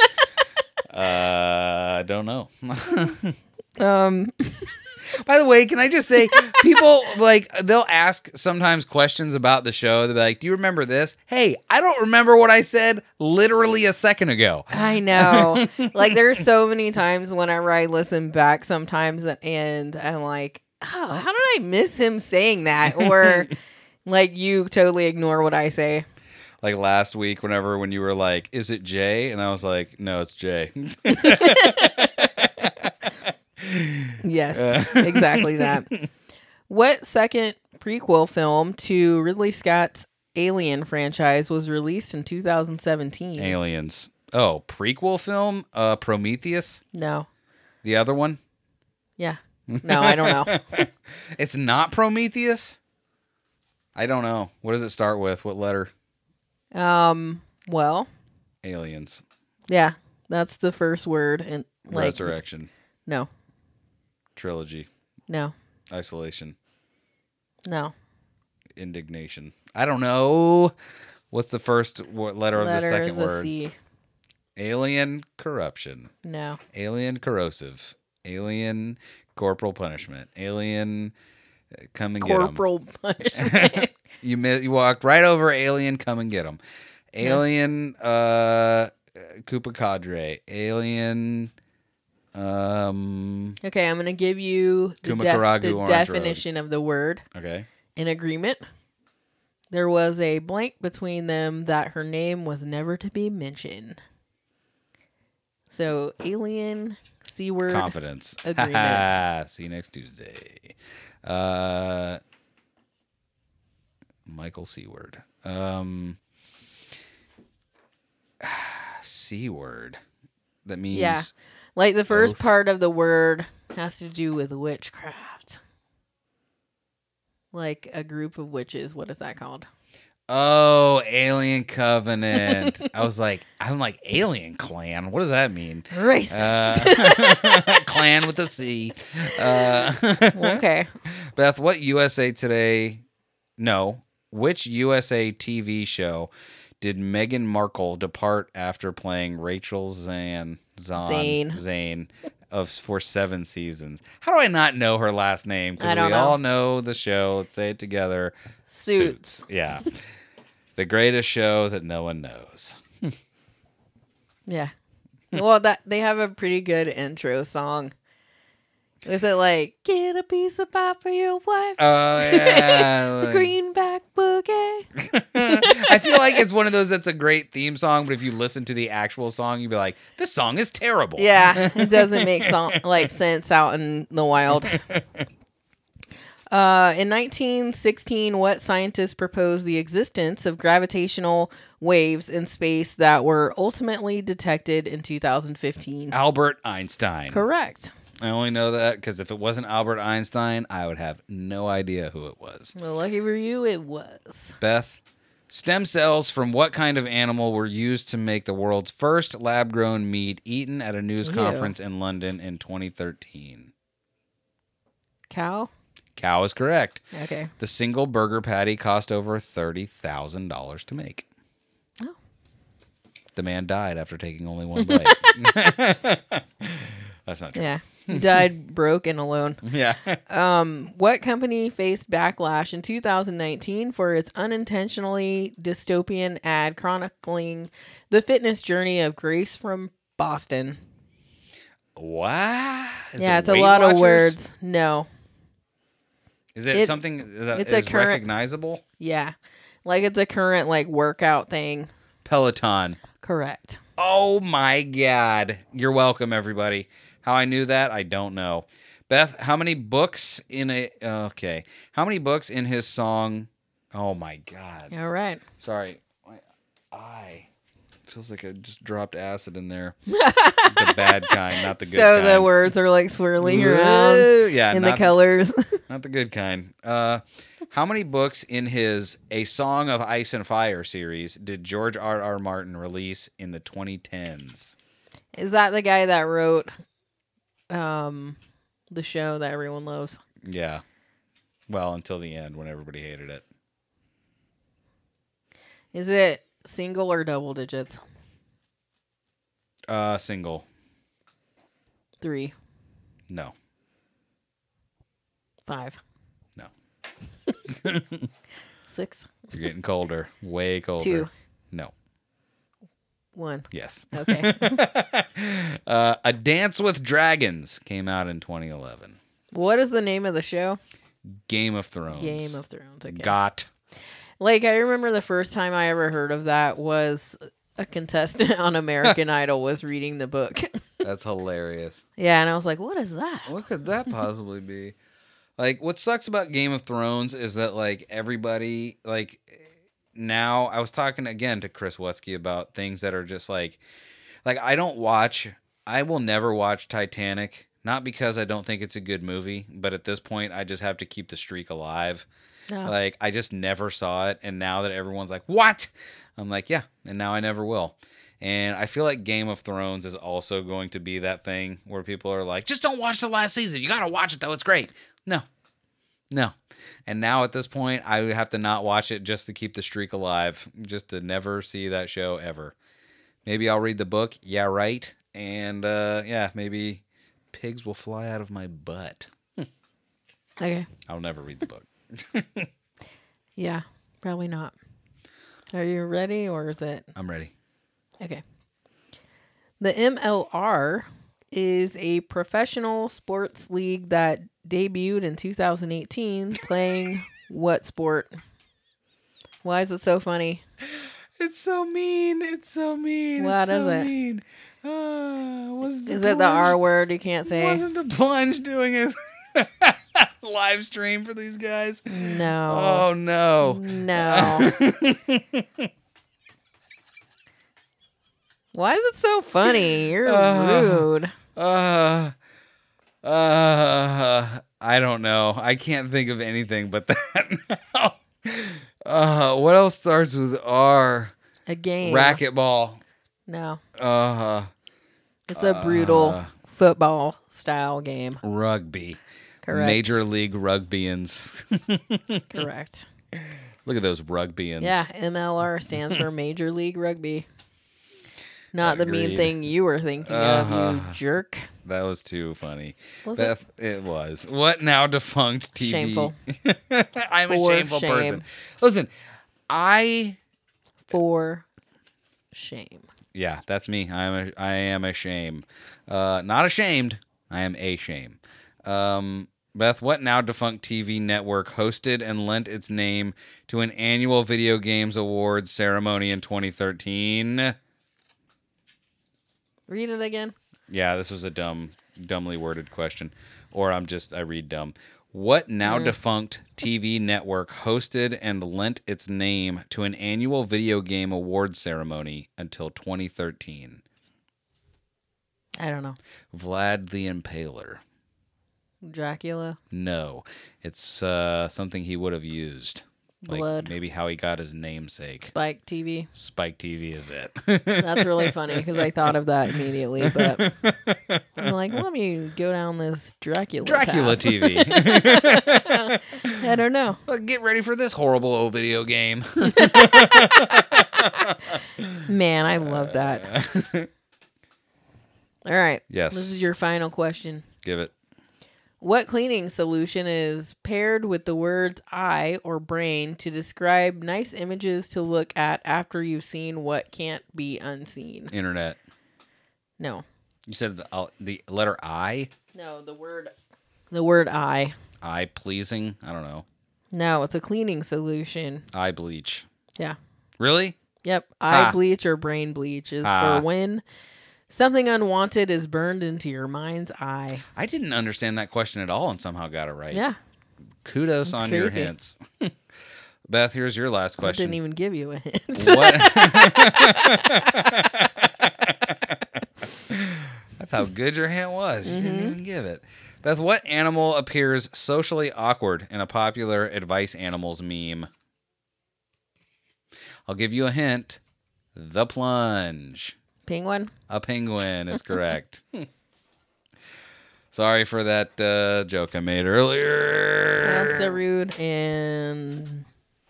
[0.90, 2.48] Uh, I don't know.
[3.78, 4.32] Um,
[5.26, 6.28] By the way, can I just say,
[6.62, 10.06] people like they'll ask sometimes questions about the show.
[10.06, 13.84] They'll be like, "Do you remember this?" Hey, I don't remember what I said literally
[13.84, 14.64] a second ago.
[14.68, 15.66] I know.
[15.94, 21.32] like there's so many times whenever I listen back sometimes and I'm like, oh, how
[21.32, 22.96] did I miss him saying that?
[22.96, 23.46] Or
[24.06, 26.04] like you totally ignore what I say.
[26.62, 30.00] Like last week, whenever when you were like, "Is it Jay?" and I was like,
[30.00, 30.72] "No, it's Jay."
[34.30, 35.86] Yes, exactly that.
[36.68, 40.06] What second prequel film to Ridley Scott's
[40.36, 43.40] Alien franchise was released in 2017?
[43.40, 44.10] Aliens.
[44.32, 45.64] Oh, prequel film?
[45.72, 46.84] Uh, Prometheus.
[46.92, 47.26] No.
[47.82, 48.38] The other one.
[49.16, 49.36] Yeah.
[49.66, 50.86] No, I don't know.
[51.38, 52.80] It's not Prometheus.
[53.96, 54.50] I don't know.
[54.60, 55.44] What does it start with?
[55.44, 55.88] What letter?
[56.74, 57.40] Um.
[57.66, 58.06] Well,
[58.62, 59.22] Aliens.
[59.68, 59.92] yeah,
[60.28, 62.68] that's the first word, and like Resurrection.
[63.06, 63.28] no,
[64.39, 64.86] Trilogy.
[65.28, 65.53] no,
[65.93, 66.57] Isolation.
[67.66, 67.93] no.
[68.76, 69.53] Indignation.
[69.74, 70.72] I don't know.
[71.30, 73.43] What's the first letter of the Letter second is a word?
[73.43, 73.70] C.
[74.57, 76.11] Alien corruption.
[76.24, 76.59] No.
[76.76, 77.95] Alien corrosive.
[78.24, 78.97] Alien
[79.34, 80.30] corporal punishment.
[80.36, 81.12] Alien
[81.76, 82.47] uh, come and get 'em.
[82.47, 83.91] Corporal punishment.
[84.20, 85.97] You mi- you walked right over Alien.
[85.97, 86.59] Come and get them.
[87.14, 88.89] Alien uh,
[89.47, 90.41] Koopa Cadre.
[90.49, 91.53] Alien.
[92.39, 93.55] Um.
[93.64, 95.89] okay, I'm gonna give you the, de- the Orange Road.
[95.89, 97.66] definition of the word Okay.
[97.97, 98.59] in agreement.
[99.70, 104.01] There was a blank between them that her name was never to be mentioned.
[105.68, 108.34] So, alien, C word, Confidence.
[108.45, 109.51] agreement.
[109.51, 110.76] See you next Tuesday.
[111.24, 112.18] Uh.
[114.24, 115.22] Michael Seaward.
[115.45, 116.18] Um.
[119.03, 119.99] C word.
[120.66, 120.99] That means.
[120.99, 121.20] Yeah.
[121.78, 122.40] Like the first Oath.
[122.40, 125.60] part of the word has to do with witchcraft.
[127.52, 128.96] Like a group of witches.
[128.96, 129.68] What is that called?
[130.28, 132.80] Oh, Alien Covenant.
[132.94, 135.12] I was like, I'm like Alien Clan.
[135.12, 135.84] What does that mean?
[135.90, 136.34] Racist.
[136.84, 138.92] Uh, clan with a C.
[139.38, 139.92] Uh,
[140.56, 140.88] okay.
[141.36, 143.02] Beth, what USA Today?
[143.56, 144.02] No,
[144.32, 146.28] which USA TV show
[146.80, 151.52] did Meghan Markle depart after playing Rachel Zane Zahn, Zane.
[151.56, 152.08] Zane
[152.50, 154.02] of for seven seasons?
[154.20, 155.74] How do I not know her last name?
[155.76, 156.14] Because we know.
[156.14, 157.36] all know the show.
[157.38, 158.32] Let's say it together.
[158.66, 159.44] Suits.
[159.48, 159.80] Yeah.
[160.76, 162.74] the greatest show that no one knows.
[164.50, 164.68] Yeah.
[165.30, 167.92] well, that they have a pretty good intro song.
[169.06, 171.76] Is it like get a piece of pie for your wife?
[171.78, 173.10] Oh yeah.
[173.20, 175.24] the like- greenback boogie.
[176.32, 178.74] Like it's one of those that's a great theme song, but if you listen to
[178.74, 182.72] the actual song, you'd be like, "This song is terrible." Yeah, it doesn't make song,
[182.84, 184.66] like sense out in the wild.
[186.50, 193.52] Uh, in 1916, what scientists proposed the existence of gravitational waves in space that were
[193.58, 196.10] ultimately detected in 2015?
[196.14, 197.30] Albert Einstein.
[197.32, 197.92] Correct.
[198.20, 202.10] I only know that because if it wasn't Albert Einstein, I would have no idea
[202.10, 202.74] who it was.
[202.78, 204.54] Well, lucky for you, it was.
[204.58, 205.00] Beth,
[205.49, 209.72] stem cells from what kind of animal were used to make the world's first lab
[209.72, 211.34] grown meat eaten at a news Ew.
[211.34, 213.72] conference in London in 2013?
[215.30, 215.68] Cow?
[216.16, 217.01] Cow is correct.
[217.22, 217.49] Okay.
[217.59, 221.28] The single burger patty cost over $30,000 to make.
[222.03, 222.16] Oh.
[223.34, 226.22] The man died after taking only one bite.
[227.28, 227.62] That's not true.
[227.62, 227.78] Yeah.
[228.08, 229.58] He died broke and alone.
[229.62, 229.94] Yeah.
[230.30, 237.68] Um, what company faced backlash in 2019 for its unintentionally dystopian ad chronicling
[238.08, 240.78] the fitness journey of Grace from Boston?
[241.94, 242.88] What?
[243.12, 244.56] Is yeah, it it's a lot of words.
[244.62, 245.06] No.
[246.54, 248.84] Is it, It- something that it's is a current- recognizable?
[248.98, 249.34] Yeah.
[249.84, 251.88] Like it's a current like workout thing.
[252.24, 252.96] Peloton.
[253.20, 253.80] Correct.
[253.98, 255.58] Oh my God.
[255.74, 256.88] You're welcome, everybody.
[257.28, 258.64] How I knew that, I don't know.
[259.10, 260.90] Beth, how many books in a.
[261.02, 261.64] Okay.
[261.92, 263.48] How many books in his song?
[263.92, 264.94] Oh my God.
[264.94, 265.38] All right.
[265.58, 266.00] Sorry.
[266.26, 266.38] My
[266.90, 267.48] eye
[268.06, 269.94] feels like I just dropped acid in there.
[270.06, 272.26] the bad kind, not the good so kind.
[272.26, 275.52] So the words are like swirling around Yeah, in the colors.
[275.90, 276.72] Not the good kind.
[276.82, 277.20] Uh,
[277.68, 282.22] how many books in his A Song of Ice and Fire series did George R.
[282.22, 282.38] R.
[282.38, 284.76] Martin release in the 2010s?
[285.36, 286.70] Is that the guy that wrote
[287.70, 288.36] um
[288.90, 290.18] the show that everyone loves?
[290.42, 290.80] Yeah.
[291.68, 293.44] Well, until the end when everybody hated it.
[295.92, 297.98] Is it single or double digits?
[299.86, 300.66] Uh, single.
[302.20, 302.52] Three,
[303.30, 303.54] No.
[305.66, 305.96] five,
[306.56, 306.66] No.
[308.86, 310.28] six, You're getting colder.
[310.42, 311.04] Way colder.
[311.04, 311.28] Two.
[311.70, 311.92] No.
[313.39, 313.64] One.
[313.72, 314.05] Yes.
[314.14, 314.53] Okay.
[315.86, 319.18] uh, A Dance with Dragons came out in 2011.
[319.53, 320.78] what is the name of the show?
[321.49, 322.22] Game of Thrones.
[322.22, 323.05] Game of Thrones.
[323.05, 323.16] Okay.
[323.16, 323.66] Got.
[324.41, 327.36] Like I remember the first time I ever heard of that was
[327.76, 330.61] a contestant on American Idol was reading the book.
[330.99, 332.05] That's hilarious.
[332.16, 334.95] yeah, and I was like, "What is that?" What could that possibly be?
[335.57, 339.41] Like, what sucks about Game of Thrones is that like everybody like
[340.18, 340.66] now.
[340.66, 343.78] I was talking again to Chris Wutsky about things that are just like,
[344.44, 345.48] like I don't watch.
[345.86, 347.68] I will never watch Titanic.
[347.84, 350.82] Not because I don't think it's a good movie, but at this point, I just
[350.82, 352.26] have to keep the streak alive.
[352.70, 352.90] No.
[352.90, 355.88] Like I just never saw it, and now that everyone's like, "What?"
[356.36, 357.96] I'm like, "Yeah," and now I never will.
[358.40, 362.02] And I feel like Game of Thrones is also going to be that thing where
[362.02, 363.80] people are like, "Just don't watch the last season.
[363.80, 364.52] You got to watch it though.
[364.52, 364.90] It's great."
[365.24, 365.42] No,
[366.30, 366.52] no.
[367.06, 369.74] And now at this point, I would have to not watch it just to keep
[369.74, 372.74] the streak alive, just to never see that show ever.
[373.46, 374.36] Maybe I'll read the book.
[374.42, 375.12] Yeah, right.
[375.34, 377.02] And uh, yeah, maybe
[377.52, 379.28] pigs will fly out of my butt.
[380.60, 380.86] Okay.
[381.08, 381.86] I'll never read the book.
[383.58, 383.80] Yeah,
[384.20, 384.72] probably not.
[385.74, 387.52] Are you ready or is it I'm ready.
[388.22, 388.44] Okay.
[389.80, 391.02] The MLR
[391.50, 398.30] is a professional sports league that debuted in 2018 playing what sport?
[399.62, 400.62] Why is it so funny?
[401.40, 402.42] It's so mean.
[402.42, 403.44] It's so mean.
[403.44, 404.04] What it's is so it?
[404.04, 404.42] mean.
[404.84, 407.64] Uh, was the Is it the R word you can't say?
[407.64, 409.12] Wasn't the plunge doing a
[410.42, 412.02] live stream for these guys?
[412.06, 412.68] No.
[412.70, 413.72] Oh no.
[413.74, 414.70] No.
[418.72, 420.10] Why is it so funny?
[420.10, 421.32] You're Uh, rude.
[421.56, 422.30] Uh,
[423.24, 425.54] uh, I don't know.
[425.56, 427.58] I can't think of anything but that
[427.94, 428.14] now.
[429.04, 431.32] Uh, what else starts with R?
[431.66, 432.14] A game.
[432.14, 433.00] Racquetball.
[433.46, 433.78] No.
[433.98, 434.66] Uh,
[435.48, 436.44] It's a brutal Uh.
[436.66, 438.38] football style game.
[438.42, 439.16] rugby.
[439.62, 439.86] Correct.
[439.86, 441.64] Major League Rugbyans.
[442.48, 443.06] Correct.
[443.84, 444.82] Look at those Rugbyans.
[444.82, 447.46] Yeah, MLR stands for Major League Rugby.
[448.72, 451.12] Not the mean thing you were thinking of, you Uh-huh.
[451.12, 451.58] jerk.
[451.86, 452.96] That was too funny.
[453.24, 453.42] Was it?
[453.42, 454.02] Beth, it?
[454.02, 454.46] was.
[454.46, 455.90] What now defunct TV?
[455.90, 456.34] Shameful.
[457.30, 458.10] I'm a shameful shame.
[458.10, 458.42] person.
[458.82, 459.08] Listen,
[459.70, 460.36] I
[461.06, 461.64] For
[462.52, 463.04] shame.
[463.32, 464.10] yeah, that's me.
[464.10, 465.64] I'm a I am a shame.
[466.06, 467.18] Uh not ashamed.
[467.50, 468.38] I am a shame.
[468.84, 473.32] Um Beth, what now defunct TV network hosted and lent its name
[473.68, 477.74] to an annual video games awards ceremony in 2013?
[479.89, 480.55] Read it again.
[480.89, 483.32] Yeah, this was a dumb, dumbly worded question.
[483.72, 484.95] Or I'm just, I read dumb.
[485.32, 486.05] What now Mm.
[486.05, 492.49] defunct TV network hosted and lent its name to an annual video game awards ceremony
[492.57, 494.03] until 2013?
[495.78, 496.14] I don't know.
[496.57, 497.99] Vlad the Impaler.
[499.09, 499.78] Dracula.
[499.93, 500.45] No,
[500.82, 503.03] it's uh, something he would have used.
[503.47, 503.89] Like Blood.
[503.89, 505.45] maybe how he got his namesake.
[505.47, 506.26] Spike TV.
[506.32, 507.57] Spike TV is it.
[507.84, 510.28] That's really funny because I thought of that immediately.
[510.28, 510.72] But
[511.57, 513.86] I'm like, let me go down this Dracula.
[513.86, 514.45] Dracula path.
[514.45, 516.20] TV.
[516.68, 517.16] I don't know.
[517.28, 519.45] Well, Get ready for this horrible old video game.
[522.28, 523.53] Man, I love that.
[525.64, 526.03] All right.
[526.11, 526.34] Yes.
[526.34, 527.62] This is your final question.
[527.82, 528.12] Give it.
[529.01, 535.09] What cleaning solution is paired with the words eye or brain to describe nice images
[535.11, 538.49] to look at after you've seen what can't be unseen?
[538.53, 538.96] Internet.
[540.01, 540.24] No.
[540.66, 542.49] You said the, uh, the letter I.
[542.74, 543.49] No, the word
[544.11, 544.94] the word eye.
[545.22, 546.16] Eye pleasing.
[546.22, 546.64] I don't know.
[547.12, 548.82] No, it's a cleaning solution.
[548.94, 549.64] Eye bleach.
[549.99, 550.16] Yeah.
[550.59, 550.96] Really?
[551.24, 551.46] Yep.
[551.61, 551.92] Eye Ah.
[551.92, 553.59] bleach or brain bleach is Ah.
[553.59, 554.03] for when
[554.68, 557.60] something unwanted is burned into your mind's eye.
[557.76, 560.14] I didn't understand that question at all and somehow got it right.
[560.14, 560.34] Yeah.
[561.04, 562.38] Kudos That's on your hints.
[563.50, 564.62] Beth, here's your last question.
[564.62, 565.62] I didn't even give you a hint.
[570.78, 572.12] That's how good your hint was.
[572.12, 572.26] You Mm-hmm.
[572.28, 573.02] didn't even give it.
[573.42, 578.28] Beth, what animal appears socially awkward in a popular advice animals meme?
[580.46, 581.40] I'll give you a hint.
[581.94, 583.38] The plunge.
[583.68, 584.10] Penguin?
[584.28, 585.82] A penguin is correct.
[587.70, 591.04] Sorry for that uh, joke I made earlier.
[591.06, 593.04] That's so rude and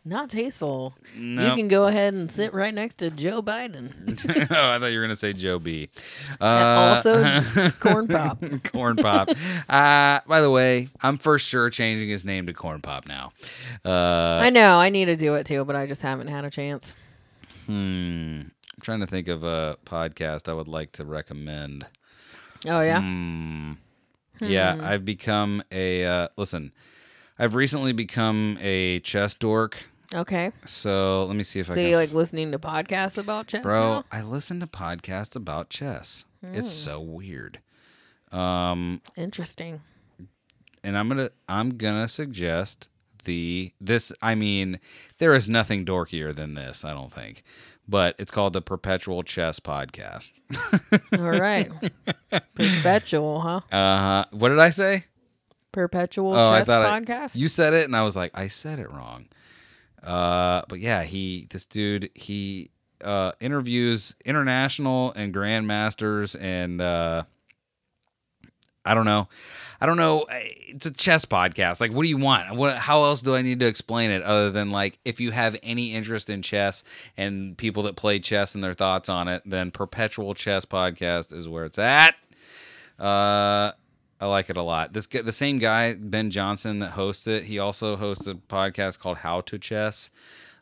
[0.05, 0.95] not tasteful.
[1.17, 3.93] You can go ahead and sit right next to Joe Biden.
[4.51, 5.89] oh, I thought you were going to say Joe B.
[6.41, 8.43] Uh, also, corn pop.
[8.73, 9.31] Corn Pop.
[9.69, 13.33] Uh, by the way, I'm for sure changing his name to Corn Pop now.
[13.85, 14.79] Uh, I know.
[14.79, 16.95] I need to do it too, but I just haven't had a chance.
[17.67, 18.43] hmm.
[18.79, 21.85] I'm trying to think of a podcast I would like to recommend.
[22.65, 23.01] Oh yeah.
[23.01, 23.73] Hmm.
[24.41, 24.85] Yeah, Hmm.
[24.85, 26.71] I've become a uh, listen.
[27.41, 29.83] I've recently become a chess dork.
[30.15, 30.53] Okay.
[30.65, 31.87] So let me see if So I can.
[31.89, 33.65] you like listening to podcasts about chess?
[33.65, 34.05] Bro, now?
[34.13, 36.25] I listen to podcasts about chess.
[36.41, 36.91] It's Hmm.
[36.91, 37.59] so weird.
[38.31, 39.81] Um, Interesting.
[40.85, 42.87] and I'm gonna I'm gonna suggest
[43.25, 44.13] the this.
[44.23, 44.79] I mean,
[45.19, 46.85] there is nothing dorkier than this.
[46.85, 47.43] I don't think,
[47.89, 50.41] but it's called the Perpetual Chess Podcast.
[51.19, 51.71] All right.
[52.55, 53.61] Perpetual, huh?
[53.73, 54.25] Uh, huh.
[54.33, 55.05] what did I say?
[55.73, 57.37] Perpetual oh, I chess thought I- podcast.
[57.37, 59.29] you said it, and I was like, I said it wrong.
[60.03, 62.71] Uh, but yeah, he this dude he
[63.05, 67.23] uh interviews international and grandmasters and uh
[68.85, 69.29] I don't know.
[69.81, 70.27] I don't know.
[70.31, 71.81] It's a chess podcast.
[71.81, 72.57] Like, what do you want?
[72.57, 72.79] What?
[72.79, 75.95] How else do I need to explain it other than like, if you have any
[75.95, 76.85] interest in chess
[77.17, 81.49] and people that play chess and their thoughts on it, then Perpetual Chess Podcast is
[81.49, 82.15] where it's at.
[82.99, 83.73] Uh,
[84.21, 84.95] I like it a lot.
[84.95, 87.45] This the same guy, Ben Johnson, that hosts it.
[87.45, 90.11] He also hosts a podcast called How to Chess.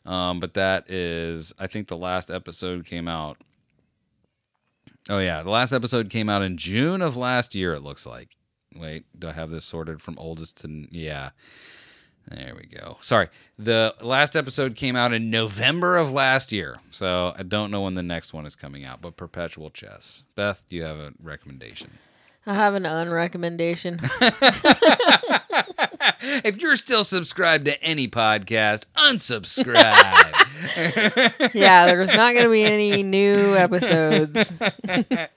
[0.05, 3.37] Um, but that is, I think the last episode came out.
[5.09, 7.73] Oh yeah, the last episode came out in June of last year.
[7.73, 8.35] It looks like.
[8.75, 11.29] Wait, do I have this sorted from oldest to yeah?
[12.29, 12.97] There we go.
[13.01, 17.81] Sorry, the last episode came out in November of last year, so I don't know
[17.81, 19.01] when the next one is coming out.
[19.01, 20.25] But Perpetual Chess.
[20.35, 21.91] Beth, do you have a recommendation?
[22.47, 24.01] I have an unrecommendation.
[26.43, 30.33] if you're still subscribed to any podcast, unsubscribe.
[31.53, 34.51] yeah, there's not going to be any new episodes.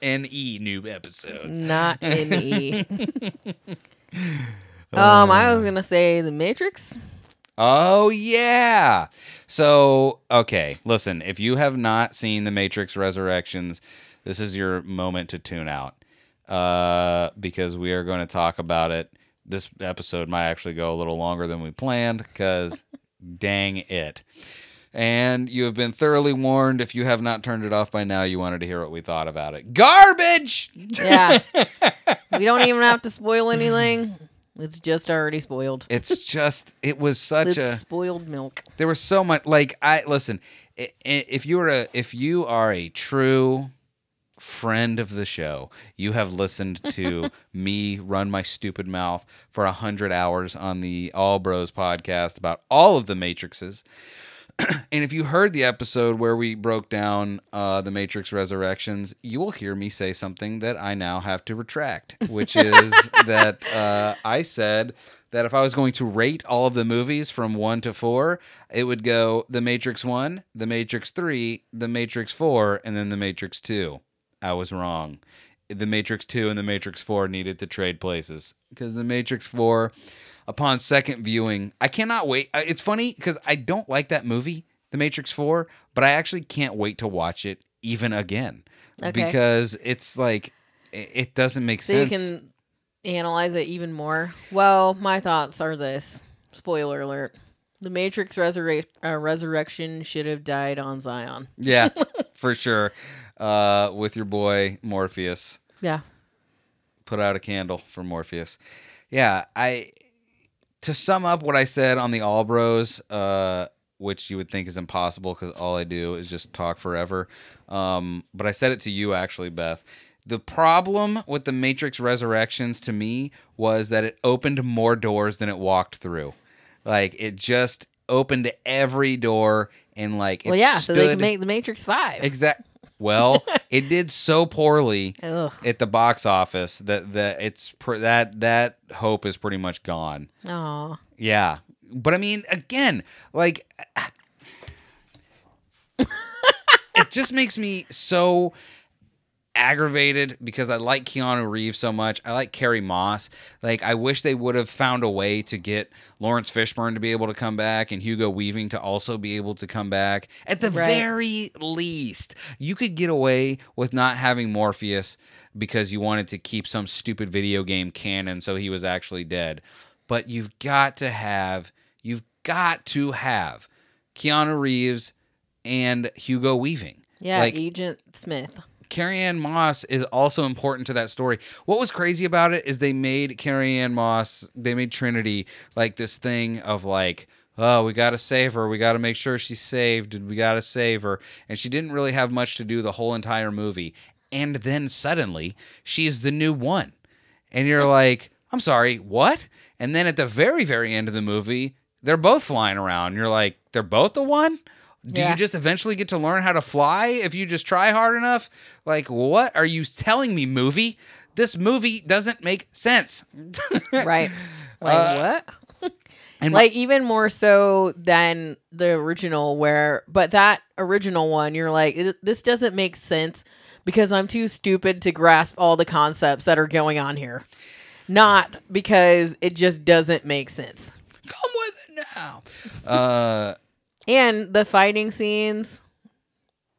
[0.02, 1.58] NE new episodes.
[1.58, 2.86] Not any.
[4.92, 6.94] um, I was gonna say the Matrix.
[7.58, 9.08] Oh yeah.
[9.46, 11.22] So okay, listen.
[11.22, 13.80] If you have not seen The Matrix Resurrections,
[14.24, 15.94] this is your moment to tune out,
[16.50, 19.10] uh, because we are going to talk about it.
[19.46, 22.84] This episode might actually go a little longer than we planned, because
[23.38, 24.22] dang it.
[24.92, 26.80] And you have been thoroughly warned.
[26.80, 29.00] If you have not turned it off by now, you wanted to hear what we
[29.00, 29.72] thought about it.
[29.72, 30.70] Garbage.
[30.74, 31.38] Yeah,
[32.38, 34.16] we don't even have to spoil anything.
[34.58, 35.86] It's just already spoiled.
[35.88, 36.74] It's just.
[36.82, 37.76] It was such It's a.
[37.78, 38.62] spoiled milk.
[38.76, 40.38] there was so much like i listen
[40.76, 43.70] if you are a if you are a true
[44.40, 49.72] friend of the show you have listened to me run my stupid mouth for a
[49.72, 53.82] hundred hours on the all bros podcast about all of the matrixes
[54.92, 59.40] and if you heard the episode where we broke down uh, the Matrix Resurrections, you
[59.40, 62.92] will hear me say something that I now have to retract, which is
[63.26, 64.94] that uh, I said
[65.30, 68.40] that if I was going to rate all of the movies from one to four,
[68.70, 73.16] it would go The Matrix 1, The Matrix 3, The Matrix 4, and then The
[73.16, 74.00] Matrix 2.
[74.42, 75.18] I was wrong.
[75.68, 79.92] The Matrix 2 and The Matrix 4 needed to trade places because The Matrix 4
[80.48, 82.50] upon second viewing, I cannot wait.
[82.54, 86.74] It's funny because I don't like that movie, The Matrix 4, but I actually can't
[86.74, 88.64] wait to watch it even again
[89.02, 89.12] Okay.
[89.12, 90.52] because it's like
[90.92, 92.10] it doesn't make So sense.
[92.12, 92.52] you can
[93.04, 94.34] analyze it even more.
[94.50, 96.20] Well, my thoughts are this.
[96.52, 97.34] Spoiler alert.
[97.80, 101.48] The Matrix resurrect, uh, resurrection should have died on Zion.
[101.56, 101.88] Yeah,
[102.34, 102.92] for sure.
[103.40, 105.58] Uh, with your boy Morpheus.
[105.80, 106.00] Yeah.
[107.06, 108.58] put out a candle for Morpheus.
[109.10, 109.92] Yeah, I
[110.82, 113.66] to sum up what I said on the All Bros, uh,
[113.98, 117.28] which you would think is impossible because all I do is just talk forever.
[117.68, 119.82] Um, but I said it to you actually, Beth.
[120.26, 125.48] The problem with the Matrix Resurrections to me was that it opened more doors than
[125.48, 126.34] it walked through.
[126.84, 130.78] Like it just opened every door and like Well, yeah.
[130.78, 132.22] So they can make the Matrix Five.
[132.22, 132.66] Exact.
[133.00, 135.52] Well, it did so poorly Ugh.
[135.64, 140.28] at the box office that that it's pr- that that hope is pretty much gone.
[140.46, 140.96] Aw.
[141.16, 141.58] Yeah,
[141.92, 143.02] but I mean, again,
[143.32, 143.66] like
[145.98, 148.52] it just makes me so
[149.54, 152.20] aggravated because I like Keanu Reeves so much.
[152.24, 153.28] I like Carrie Moss.
[153.62, 157.12] Like I wish they would have found a way to get Laurence Fishburne to be
[157.12, 160.28] able to come back and Hugo Weaving to also be able to come back.
[160.46, 160.86] At the Right.
[160.86, 165.16] very least, you could get away with not having Morpheus
[165.56, 169.62] because you wanted to keep some stupid video game canon so he was actually dead.
[170.06, 171.72] But you've got to have
[172.02, 173.68] you've got to have
[174.14, 175.12] Keanu Reeves
[175.64, 177.04] and Hugo Weaving.
[177.20, 178.58] Yeah, Like Agent Smith.
[178.90, 181.38] Carrie Ann Moss is also important to that story.
[181.64, 185.96] What was crazy about it is they made Carrie Ann Moss, they made Trinity like
[185.96, 188.68] this thing of like, oh, we got to save her.
[188.68, 191.20] We got to make sure she's saved and we got to save her.
[191.48, 193.94] And she didn't really have much to do the whole entire movie.
[194.32, 196.92] And then suddenly she's the new one.
[197.52, 199.48] And you're like, I'm sorry, what?
[199.78, 203.14] And then at the very, very end of the movie, they're both flying around.
[203.14, 204.58] You're like, they're both the one?
[205.06, 205.30] Do Yeah.
[205.30, 208.50] you just eventually get to learn how to fly if you just try hard enough?
[208.84, 210.98] Like, what are you telling me, movie?
[211.36, 213.24] This movie doesn't make sense.
[213.92, 214.30] Right.
[214.80, 215.42] Like Uh,
[215.80, 215.92] what?
[216.40, 221.96] and like even more so than the original where but that original one you're like
[222.22, 223.44] this doesn't make sense
[223.84, 227.44] because i'm too stupid to grasp all the concepts that are going on here
[228.08, 230.96] not because it just doesn't make sense
[231.26, 232.42] come with it now.
[232.86, 233.54] Uh,
[234.08, 235.82] and the fighting scenes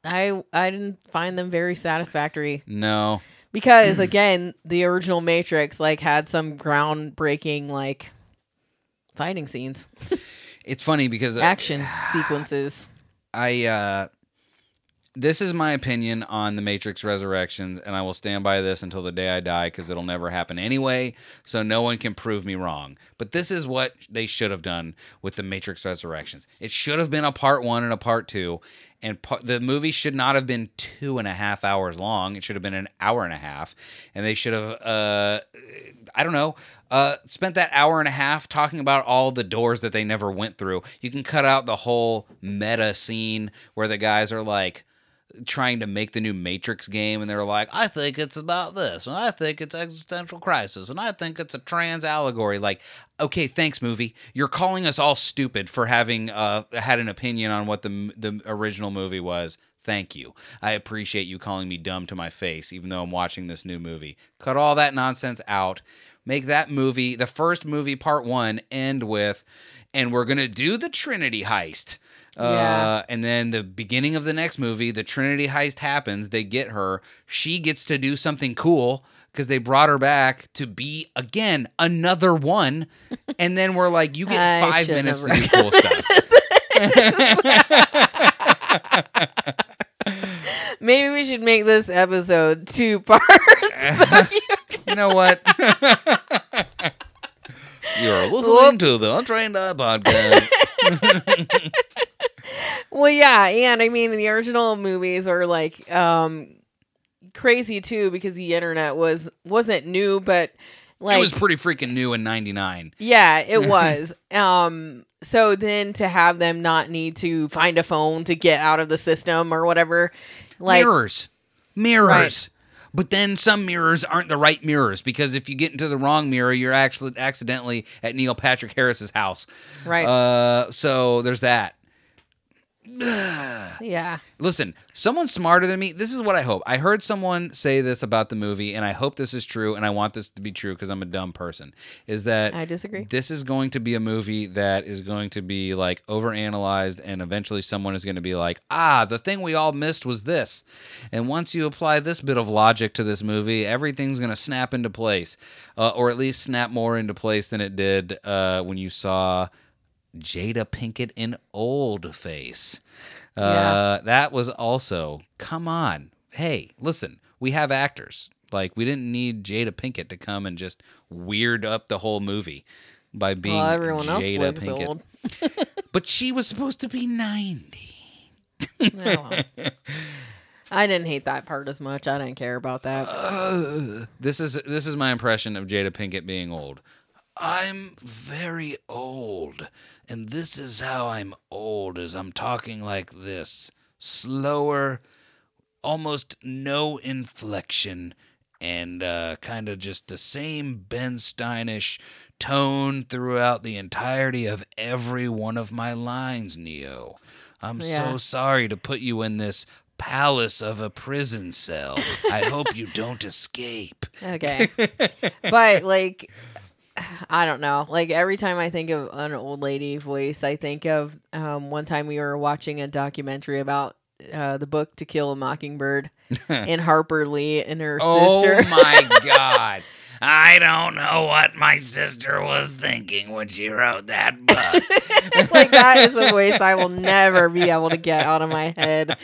[0.03, 2.64] i i didn't find them very satisfactory.
[2.68, 3.22] No.
[3.52, 8.10] because again the original matrix like had some groundbreaking like
[9.14, 9.88] fighting scenes.
[10.64, 12.88] It's funny because uh, action sequences.
[13.34, 14.07] I uh
[15.14, 19.04] this is my opinion on the Matrix Resurrections, and I will stand by this until
[19.04, 21.16] the day I die because it'll never happen anyway.
[21.44, 22.98] So no one can prove me wrong.
[23.18, 26.48] But this is what they should have done with the Matrix Resurrections.
[26.62, 28.62] It should have been a part one and a part two,
[29.04, 32.38] and the movie should not have been two and a half hours long.
[32.38, 33.76] It should have been an hour and a half,
[34.16, 35.42] and they should have, uh,
[36.16, 36.56] I don't know,
[36.90, 40.32] uh, spent that hour and a half talking about all the doors that they never
[40.32, 40.84] went through.
[41.02, 44.86] You can cut out the whole meta scene where the guys are like
[45.45, 49.08] trying to make the new Matrix game, and they're like, I think it's about this,
[49.08, 52.60] and I think it's existential crisis, and I think it's a trans allegory.
[52.60, 52.82] Like,
[53.20, 54.16] okay, thanks, movie.
[54.34, 58.41] You're calling us all stupid for having uh, had an opinion on what the the
[58.45, 59.58] original movie was.
[59.84, 60.36] Thank you.
[60.62, 63.80] I appreciate you calling me dumb to my face, even though I'm watching this new
[63.80, 64.16] movie.
[64.40, 65.82] Cut all that nonsense out.
[66.24, 69.44] Make that movie, the first movie, part one, end with,
[69.91, 71.98] and we're gonna do the Trinity heist.
[72.42, 73.04] Uh, Yeah.
[73.10, 76.30] and then the beginning of the next movie, the Trinity heist happens.
[76.30, 77.02] They get her.
[77.26, 82.34] She gets to do something cool because they brought her back to be again another
[82.34, 82.88] one.
[83.40, 86.06] And then we're like, you get five minutes to do cool stuff.
[90.80, 93.26] Maybe we should make this episode two parts.
[94.88, 95.42] You know what?
[98.02, 100.50] You're listening to the Untrained Eye podcast.
[103.02, 106.56] Well, yeah, and I mean the original movies are like um
[107.34, 110.52] crazy too because the internet was wasn't new, but
[110.99, 112.94] like it was pretty freaking new in '99.
[112.98, 114.14] yeah, it was.
[114.32, 118.80] um, so then to have them not need to find a phone to get out
[118.80, 120.11] of the system or whatever,
[120.60, 121.30] like mirrors,
[121.76, 122.10] mirrors.
[122.10, 122.49] Right.
[122.94, 126.30] But then some mirrors aren't the right mirrors because if you get into the wrong
[126.30, 129.48] mirror, you're actually accidentally at Neil Patrick Harris's house.
[129.86, 130.06] Right.
[130.06, 131.76] Uh, so there's that.
[132.84, 135.91] Yeah, Listen, someone smarter than me.
[135.91, 136.64] This is what I hope.
[136.66, 139.86] I heard someone say this about the movie, and I hope this is true, and
[139.86, 141.76] I want this to be true because I'm a dumb person.
[142.08, 143.03] Is that I disagree.
[143.03, 147.22] This is going to be a movie that is going to be like overanalyzed, and
[147.22, 150.64] eventually someone is going to be like, ah, the thing we all missed was this.
[151.12, 154.74] And once you apply this bit of logic to this movie, everything's going to snap
[154.74, 155.38] into place,
[155.78, 159.49] uh, or at least snap more into place than it did uh, when you saw
[160.18, 162.82] Jada Pinkett in Old Face.
[163.38, 164.00] Uh, Yeah.
[164.04, 166.12] That was also, come on.
[166.32, 168.30] Hey, listen, we have actors.
[168.52, 172.66] Like we didn't need Jada Pinkett to come and just weird up the whole movie
[173.14, 174.88] by being well, everyone Jada looks Pinkett.
[174.88, 175.04] old.
[175.94, 177.96] But she was supposed to be 90.
[178.80, 179.32] Oh, well.
[180.72, 182.08] I didn't hate that part as much.
[182.08, 184.08] I didn't care about that.
[184.20, 186.80] This is this is my impression of Jada Pinkett being old.
[187.42, 189.68] I'm very old,
[190.08, 193.72] and this is how I'm old as I'm talking like this.
[193.98, 195.02] Slower,
[195.84, 198.14] almost no inflection,
[198.60, 202.00] and uh, kind of just the same Ben Steinish
[202.40, 207.18] tone throughout the entirety of every one of my lines, Neo.
[207.62, 208.12] I'm Yeah.
[208.12, 209.66] so sorry to put you in this
[209.98, 211.98] palace of a prison cell.
[212.32, 214.06] I hope you don't escape.
[214.22, 214.68] Okay.
[215.44, 216.32] but like
[217.30, 217.86] I don't know.
[217.90, 221.86] Like every time I think of an old lady voice, I think of um, one
[221.86, 223.95] time we were watching a documentary about
[224.32, 226.10] uh, the book To Kill a Mockingbird
[226.49, 228.64] and Harper Lee and her Oh sister.
[228.68, 229.84] Oh my god.
[230.23, 234.84] I don't know what my sister was thinking when she wrote that book.
[235.34, 238.52] It's like that is a voice I will never be able to get out of
[238.52, 239.18] my head.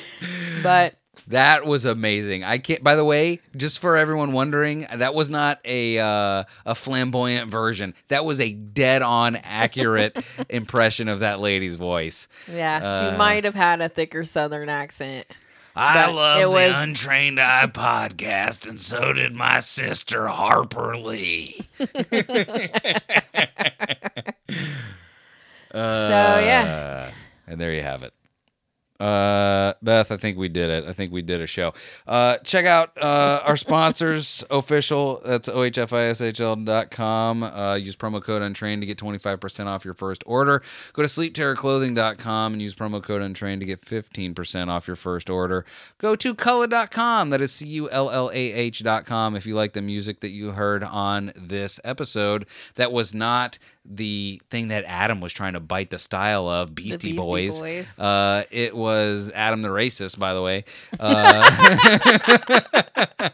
[0.64, 0.97] But
[1.28, 2.44] that was amazing.
[2.44, 6.76] I can't by the way, just for everyone wondering, that was not a uh, a
[6.76, 7.94] flamboyant version.
[8.08, 10.18] That was a dead on accurate
[10.50, 12.28] impression of that lady's voice.
[12.52, 15.26] yeah, Uh, you might have had a thicker southern accent.
[15.80, 21.68] I love the was- Untrained Eye podcast, and so did my sister Harper Lee.
[25.72, 27.10] So, yeah.
[27.10, 27.12] Uh,
[27.46, 28.14] and there you have it.
[29.00, 30.86] Uh, Beth, I think we did it.
[30.86, 31.74] I think we did a show.
[32.08, 35.24] Uh, check out uh, our sponsors, Ohfishl.
[35.24, 36.64] That's ohfishl.com.
[37.44, 40.64] Uh, use promo code untrained to get 25% off your first order.
[40.94, 45.66] Go to sleepterrorclothing.com and use promo code untrained to get 15% off your first order.
[46.00, 47.30] Go to cullah.com.
[47.30, 50.52] That is C U L L A H.com if you like the music that you
[50.52, 52.48] heard on this episode.
[52.76, 53.60] That was not
[53.90, 57.62] the thing that Adam was trying to bite the style of Beastie, Beastie Boys.
[57.62, 58.00] Boys.
[58.00, 60.66] Uh, it was Adam the racist, by the way.
[61.00, 61.44] Uh,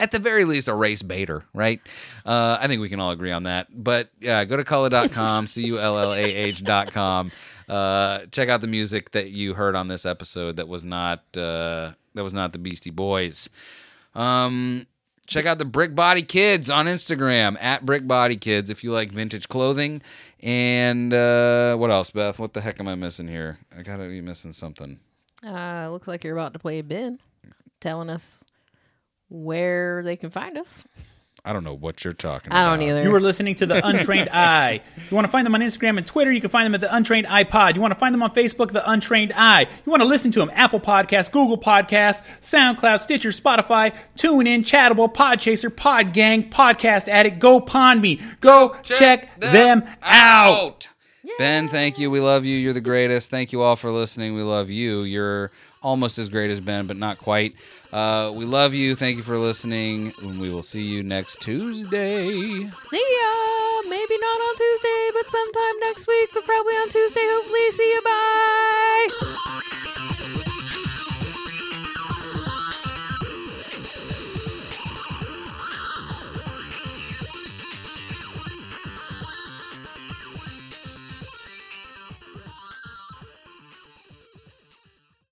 [0.00, 1.80] at the very least, a race baiter, right?
[2.24, 3.68] Uh, I think we can all agree on that.
[3.72, 7.30] But yeah, go to cullah.com, C U L L A H.com.
[7.68, 11.92] Uh, check out the music that you heard on this episode that was not uh,
[12.14, 13.48] that was not the Beastie Boys.
[14.14, 14.86] Um,
[15.26, 19.12] check out the Brick Body Kids on Instagram at Brick Body Kids if you like
[19.12, 20.02] vintage clothing.
[20.40, 22.38] And uh, what else, Beth?
[22.38, 23.58] What the heck am I missing here?
[23.76, 24.98] I gotta be missing something.
[25.46, 27.18] Uh, looks like you're about to play Ben,
[27.80, 28.44] telling us
[29.28, 30.84] where they can find us.
[31.44, 32.76] I don't know what you're talking I about.
[32.76, 33.02] don't either.
[33.02, 34.80] You were listening to the Untrained Eye.
[35.10, 36.30] You want to find them on Instagram and Twitter?
[36.30, 37.74] You can find them at the Untrained EyePod.
[37.74, 38.70] You want to find them on Facebook?
[38.70, 39.62] The Untrained Eye.
[39.84, 40.52] You want to listen to them?
[40.54, 47.40] Apple Podcasts, Google Podcasts, SoundCloud, Stitcher, Spotify, TuneIn, Chartable, Podchaser, Podgang, Podcast Addict.
[47.40, 48.20] Go Pond Me.
[48.40, 50.86] Go check, them, out.
[51.38, 52.08] Ben, thank you.
[52.08, 52.56] We love you.
[52.56, 53.32] You're the greatest.
[53.32, 54.36] Thank you all for listening.
[54.36, 55.02] We love you.
[55.02, 55.50] You're
[55.82, 57.54] almost as great as Ben, but not quite.
[57.92, 58.94] Uh, we love you.
[58.94, 60.12] Thank you for listening.
[60.22, 62.62] And we will see you next Tuesday.
[62.62, 63.82] See ya.
[63.88, 67.20] Maybe not on Tuesday, but sometime next week, but probably on Tuesday.
[67.24, 68.00] Hopefully, see you.
[70.38, 70.41] Bye.